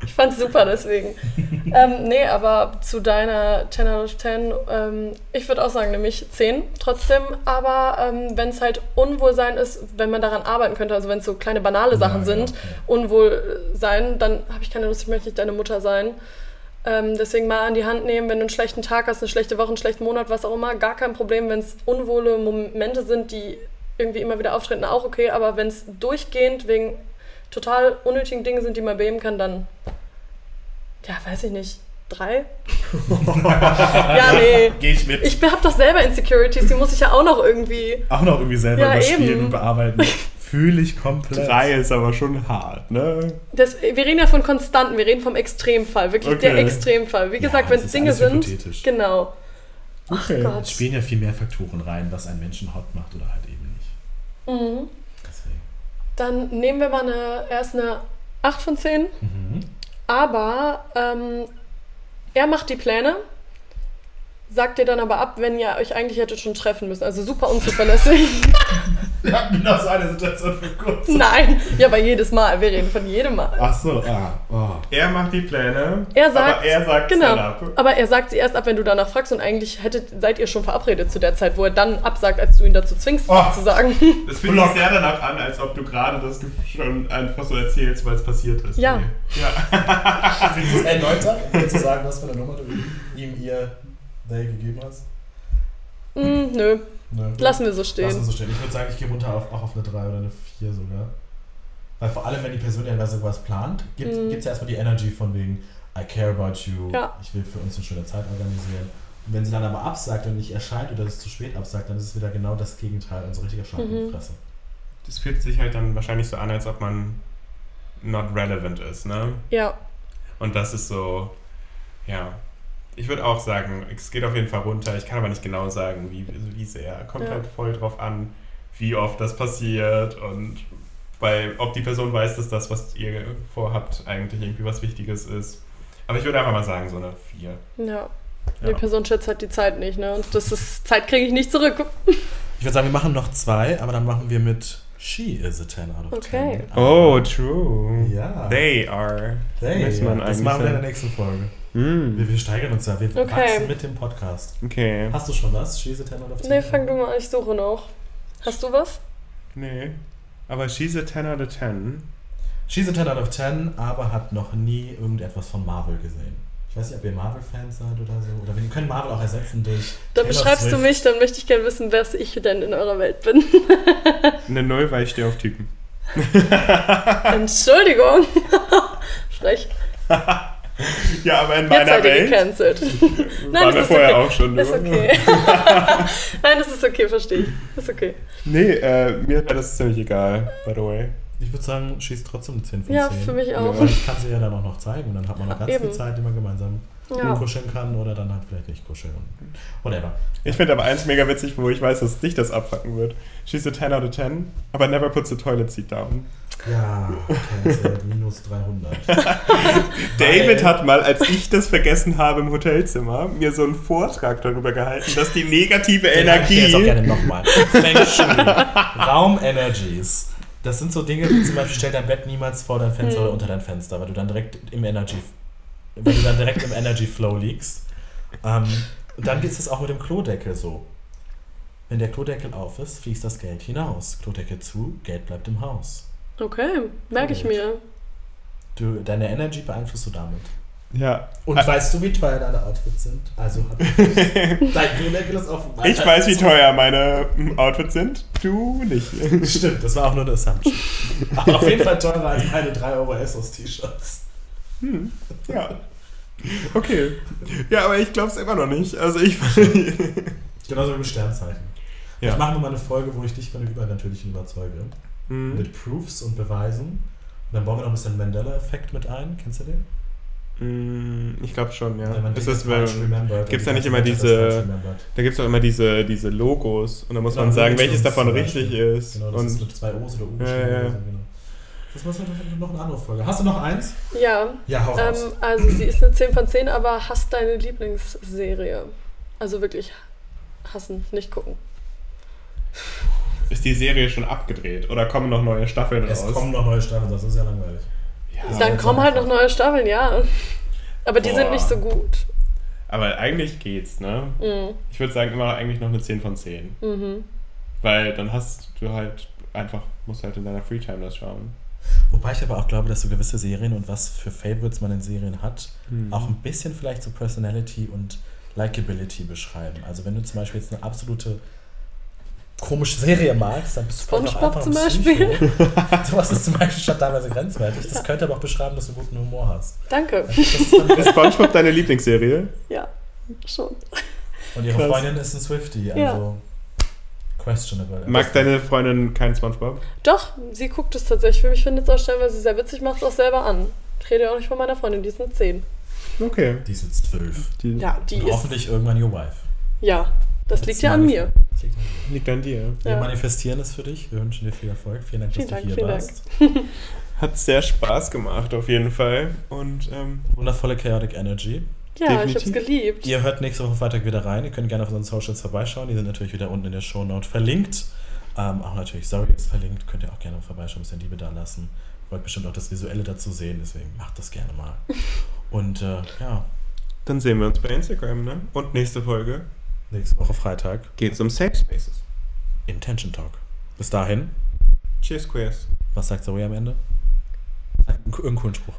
[0.06, 1.16] Ich fand's super deswegen.
[1.74, 6.26] ähm, nee, aber zu deiner 10 out of 10, ähm, ich würde auch sagen, nämlich
[6.30, 7.22] 10 trotzdem.
[7.46, 11.26] Aber ähm, wenn es halt Unwohlsein ist, wenn man daran arbeiten könnte, also wenn es
[11.26, 12.62] so kleine banale Sachen Ja, sind, ja, ja.
[12.88, 16.12] Unwohlsein, dann habe ich keine Lust, ich möchte nicht deine Mutter sein.
[16.86, 19.58] Ähm, deswegen mal an die Hand nehmen, wenn du einen schlechten Tag hast, eine schlechte
[19.58, 21.48] Woche, einen schlechten Monat, was auch immer, gar kein Problem.
[21.48, 23.58] Wenn es unwohle Momente sind, die
[23.98, 25.30] irgendwie immer wieder auftreten, auch okay.
[25.30, 26.98] Aber wenn es durchgehend wegen
[27.54, 29.68] total unnötigen Dingen sind, die man beheben kann, dann,
[31.08, 31.80] ja, weiß ich nicht,
[32.10, 32.46] drei?
[33.44, 34.72] ja, nee.
[34.80, 35.22] Geh ich mit.
[35.24, 38.04] Ich habe doch selber Insecurities, die muss ich ja auch noch irgendwie.
[38.10, 39.46] auch noch irgendwie selber Ja, überspielen eben.
[39.46, 40.02] und bearbeiten.
[40.40, 41.48] Fühle ich komplett.
[41.48, 43.34] Drei ist aber schon hart, ne?
[43.54, 46.62] Das, wir reden ja von Konstanten, wir reden vom Extremfall, wirklich der Okay.
[46.62, 47.32] Extremfall.
[47.32, 48.46] Wie Ja, gesagt, das wenn es Dinge alles sind.
[48.46, 48.84] hypothetisch.
[48.84, 49.34] Genau.
[50.10, 50.44] Okay.
[50.44, 50.62] Gott.
[50.62, 53.74] Es spielen ja viel mehr Faktoren rein, was einen Menschen hot macht oder halt eben
[53.74, 54.62] nicht.
[54.62, 54.88] Mhm.
[56.16, 58.02] Dann nehmen wir mal eine, erst eine
[58.42, 59.02] 8 von 10.
[59.22, 59.62] Mhm.
[60.08, 61.46] Aber ähm,
[62.34, 63.16] er macht die Pläne,
[64.50, 67.04] sagt dir dann aber ab, wenn ihr euch eigentlich hättet schon treffen müssen.
[67.04, 68.30] Also super unzuverlässig.
[69.24, 71.08] Wir hatten genau so eine Situation für kurz.
[71.08, 72.60] Nein, ja, aber jedes Mal.
[72.60, 73.54] Wir reden von jedem Mal.
[73.58, 74.72] Ach so, ah, oh.
[74.92, 77.72] Er macht die Pläne, Er sagt, aber er sagt genau, Stand-up.
[77.78, 80.48] aber er sagt sie erst ab, wenn du danach fragst und eigentlich hättet, seid ihr
[80.48, 83.44] schon verabredet zu der Zeit, wo er dann absagt, als du ihn dazu zwingst, Oh.
[83.56, 83.96] zu sagen.
[84.28, 88.06] Das fühlt sich sehr danach an, als ob du gerade das schon einfach so erzählst,
[88.06, 88.78] weil es passiert ist.
[88.78, 89.00] Ja.
[89.36, 90.52] ja.
[90.56, 91.38] Willst du es erneutern?
[91.52, 92.64] Willst du sagen, was für eine Nummer du
[93.20, 93.72] ihm ihr
[94.30, 95.04] gegeben hast?
[96.16, 96.78] Mm, nö,
[97.16, 97.34] Nö.
[97.38, 98.24] lassen wir so Lass uns stehen.
[98.24, 98.50] so stehen.
[98.52, 101.08] Ich würde sagen, ich gehe runter auf, auch auf eine 3 oder eine 4 sogar.
[102.00, 104.32] Weil vor allem, wenn die Person ja was plant, gibt Mhm.
[104.32, 105.64] es ja erstmal die Energy von wegen
[105.98, 107.16] I care about you, Ja.
[107.22, 108.90] ich will für uns eine schöne Zeit organisieren.
[109.26, 111.98] Und wenn sie dann aber absagt und nicht erscheint oder es zu spät absagt, dann
[111.98, 114.12] ist es wieder genau das Gegenteil und so richtiger die Mhm.
[114.12, 114.34] Fresse.
[115.06, 117.20] Das fühlt sich halt dann wahrscheinlich so an, als ob man
[118.02, 119.34] not relevant ist, ne?
[119.50, 119.78] Ja,
[120.40, 121.32] Und das ist so,
[122.06, 122.34] ja.
[122.96, 124.96] Ich würde auch sagen, es geht auf jeden Fall runter.
[124.98, 126.26] Ich kann aber nicht genau sagen, wie,
[126.56, 126.94] wie sehr.
[127.12, 127.32] Kommt Ja.
[127.32, 128.30] halt voll drauf an,
[128.78, 130.58] wie oft das passiert und
[131.20, 133.24] weil, ob die Person weiß, dass das, was ihr
[133.54, 135.62] vorhabt, eigentlich irgendwie was Wichtiges ist.
[136.08, 137.52] Aber ich würde einfach mal sagen, so eine 4.
[137.86, 138.10] ja.
[138.62, 138.78] Die Ja.
[138.78, 140.14] Person schätzt halt die Zeit nicht, ne?
[140.16, 141.86] Und das ist, Zeit kriege ich nicht zurück.
[142.60, 145.68] Ich würde sagen, wir machen noch zwei, aber dann machen wir mit She is a
[145.68, 146.40] 10 out of 10.
[146.40, 146.62] Okay.
[146.78, 148.06] Oh, true.
[148.10, 148.48] Ja.
[148.48, 149.36] They are.
[149.60, 151.50] Hey, Muss man das machen wir in der nächsten Folge.
[151.74, 152.18] Hm.
[152.18, 153.32] Wir, wir steigern uns ja, wir Okay.
[153.32, 154.56] wachsen mit dem Podcast.
[154.64, 155.10] Okay.
[155.12, 155.80] Hast du schon was?
[155.80, 156.50] She is a 10 out of 10?
[156.50, 157.88] Nee, fang du mal an, ich suche noch.
[158.46, 159.00] Hast du was?
[159.56, 159.92] Nee.
[160.48, 162.04] Aber she's a 10 out of 10.
[162.68, 166.36] She's a 10 out of 10, aber hat noch nie irgendetwas von Marvel gesehen.
[166.70, 168.30] Ich weiß nicht, ob ihr Marvel-Fans seid oder so.
[168.42, 169.94] Oder wir können Marvel auch ersetzen durch.
[170.16, 170.82] Da beschreibst du Swift.
[170.82, 173.44] mich, dann möchte ich gerne wissen, wer ich denn in eurer Welt bin.
[174.58, 175.68] Eine ich stehe auf Typen.
[177.24, 178.26] Entschuldigung.
[179.40, 179.68] Frech.
[181.24, 182.82] Ja, aber in Jetzt meiner seid ihr Welt gecancelt.
[183.52, 184.28] Nein, waren das vorher okay.
[184.28, 184.58] auch schon.
[184.58, 185.12] Ist okay.
[186.44, 187.48] Nein, das ist okay, verstehe ich.
[187.78, 188.14] Ist okay.
[188.46, 191.10] Nee, äh, mir wäre das ziemlich egal, by the way.
[191.40, 192.96] Ich würde sagen, ist trotzdem eine 10 von 10.
[192.96, 193.78] Ja, für mich auch.
[193.78, 195.72] Weil ich kann sie ja dann auch noch zeigen und dann hat man noch ganz
[195.72, 195.84] Eben.
[195.86, 197.34] viel Zeit, die man gemeinsam Ja.
[197.36, 199.14] kuscheln kann oder dann halt vielleicht nicht kuscheln.
[199.84, 200.14] Whatever.
[200.46, 203.16] Ich finde aber eins mega witzig, wo ich weiß, dass dich das abfacken wird.
[203.46, 206.26] She's a 10 out of 10, aber never puts the toilet seat down.
[206.70, 207.10] Ja,
[207.64, 208.96] cancelled, minus 300.
[210.18, 214.72] David hat mal, als ich das vergessen habe im Hotelzimmer, mir so einen Vortrag darüber
[214.72, 216.60] gehalten, dass die negative Den hab ich Energie.
[216.62, 217.44] Jetzt auch gerne nochmal.
[219.08, 220.30] Raum Energies.
[220.64, 223.24] Das sind so Dinge, wie zum Beispiel stell dein Bett niemals vor dein Fenster Hm.
[223.26, 225.18] oder unter dein Fenster, weil du dann direkt im Energy,
[225.96, 227.84] weil du dann direkt im Energy Flow liegst.
[228.46, 228.64] Ähm,
[229.18, 230.86] und dann ist es auch mit dem Klodeckel so.
[231.90, 234.18] Wenn der Klodeckel auf ist, fließt das Geld hinaus.
[234.24, 236.08] Klodeckel zu, Geld bleibt im Haus.
[236.40, 237.76] Okay, merke ich mir.
[238.76, 240.40] Du, deine Energy beeinflusst du damit.
[240.94, 241.28] Ja.
[241.46, 241.66] Und Ah.
[241.66, 243.22] weißt du, wie teuer deine Outfits sind?
[243.36, 243.96] Also hab ich.
[244.74, 247.26] Dein Klodeckel ist auf Ich weiß, wie teuer meine
[247.58, 248.26] Outfits sind.
[248.44, 249.08] Du nicht.
[249.48, 250.74] Stimmt, das war auch nur eine Assumption.
[251.36, 254.22] Aber auf jeden Fall teurer als meine 3 Euro Essos-T-Shirts.
[255.48, 255.70] Ja.
[256.76, 257.14] Okay.
[257.70, 258.96] Ja, aber ich glaube es immer noch nicht.
[258.96, 259.38] Also ich.
[260.68, 261.62] Genauso wie mit Sternzeichen.
[262.22, 262.34] Ja.
[262.34, 264.74] Ich mache nur mal eine Folge, wo ich dich von dem Übernatürlichen überzeuge.
[265.30, 265.56] Hm.
[265.58, 266.86] Mit Proofs und Beweisen.
[266.88, 269.38] Und dann bauen wir noch ein bisschen Mandela-Effekt mit ein.
[269.42, 269.86] Kennst du den?
[270.60, 272.12] Hm, Ich glaube schon, ja.
[272.36, 274.64] Ist das, und da die nicht immer diese-
[275.16, 278.04] da gibt es auch immer diese, diese Logos und da muss Genau, man sagen, welches
[278.04, 278.96] davon richtig Beispiel.
[278.98, 279.14] ist.
[279.14, 280.38] Genau, das ist und mit zwei O's oder U.
[280.40, 280.66] Ja, ja.
[280.68, 281.20] oder so, genau.
[281.94, 283.26] Das muss man noch eine andere Folge.
[283.26, 283.94] Hast du noch eins?
[284.20, 285.24] Ja, Ja, hau raus.
[285.24, 288.84] ähm, also sie ist eine 10 von 10, aber hasst deine Lieblingsserie.
[289.40, 289.92] Also wirklich
[290.74, 291.56] hassen, nicht gucken.
[293.50, 296.34] Ist die Serie schon abgedreht oder kommen noch neue Staffeln es raus?
[296.34, 297.82] kommen noch neue Staffeln, das ist ja langweilig.
[298.36, 300.22] ja, Dann kommen halt noch neue Staffeln, ja.
[301.06, 301.52] Aber die sind Boah.
[301.52, 302.26] nicht so gut.
[302.88, 304.24] aber eigentlich geht's, ne?
[304.40, 304.76] Mhm.
[304.92, 306.76] Ich würde sagen, immer eigentlich noch eine 10 von 10.
[306.82, 307.24] Mhm.
[307.82, 311.52] Weil dann hast du halt einfach, musst halt in deiner Freetime das schauen.
[312.12, 315.02] Wobei ich aber auch glaube, dass so gewisse Serien und was für Favorites man in
[315.02, 316.14] Serien hat, Hm.
[316.14, 318.20] auch ein bisschen vielleicht so Personality und
[318.56, 319.84] Likability beschreiben.
[319.86, 321.40] Also wenn du zum Beispiel jetzt eine absolute
[322.64, 325.52] komische Serie magst, dann bist du vielleicht auch SpongeBob einfach zum Beispiel.
[326.10, 327.88] Sowas ist zum Beispiel schon teilweise grenzwertig.
[327.92, 329.78] Das könnte aber auch beschreiben, dass du guten Humor hast.
[329.90, 330.18] Danke.
[330.36, 332.48] Ist Ist SpongeBob deine Lieblingsserie?
[332.70, 332.88] Ja,
[333.46, 333.76] schon.
[334.56, 334.88] und ihre Krass.
[334.88, 336.34] Freundin ist ein Swifty, also Ja.
[337.44, 338.04] questionable.
[338.08, 339.82] Mag deine Freundin keinen SpongeBob?
[340.04, 341.42] Doch, sie guckt es tatsächlich.
[341.42, 343.66] Für mich findet es auch stellenweise sehr witzig, macht es auch selber an.
[344.00, 345.64] Ich rede auch nicht von meiner Freundin, die ist eine 10.
[346.20, 346.58] Okay.
[346.68, 347.50] Die ist jetzt zwölf.
[347.62, 348.34] Die Ja, die Und ist.
[348.34, 349.34] hoffentlich irgendwann your wife.
[349.82, 350.12] Ja,
[350.48, 351.32] das liegt ja an mir.
[351.32, 352.14] Liegt an dir.
[352.14, 352.74] liegt an dir.
[352.84, 353.00] Wir Ja.
[353.00, 354.12] manifestieren es für dich.
[354.12, 355.02] Wir wünschen dir viel Erfolg.
[355.04, 356.24] Vielen Dank, Vielen dass Dank, du hier vielen warst.
[357.22, 359.34] Hat sehr Spaß gemacht, auf jeden Fall.
[359.50, 361.62] Und ähm, Wundervolle Chaotic Energy.
[362.00, 362.54] Ja, ich hab's Definitiv.
[362.68, 363.06] geliebt.
[363.06, 364.44] Ihr hört nächste Woche Freitag wieder rein.
[364.44, 365.88] Ihr könnt gerne auf unseren Socials vorbeischauen.
[365.88, 367.86] Die sind natürlich wieder unten in der Shownote verlinkt.
[368.36, 369.86] Ähm, auch natürlich Sorry ist verlinkt.
[369.88, 371.70] Könnt ihr auch gerne vorbeischauen, ein bisschen Liebe da lassen.
[372.10, 374.74] Wollt bestimmt auch das Visuelle dazu sehen, deswegen macht das gerne mal.
[375.52, 376.44] Und äh, ja,
[377.06, 378.42] dann sehen wir uns bei Instagram, ne?
[378.54, 379.42] Und nächste Folge
[379.94, 382.02] nächste Woche Freitag geht's um Safe Spaces.
[382.68, 383.32] Intention Talk.
[383.78, 384.32] Bis dahin,
[385.02, 385.68] Cheers, Queers.
[385.96, 386.76] was sagt Zoe am Ende?
[387.88, 388.76] Irgendeinen coolen Spruch.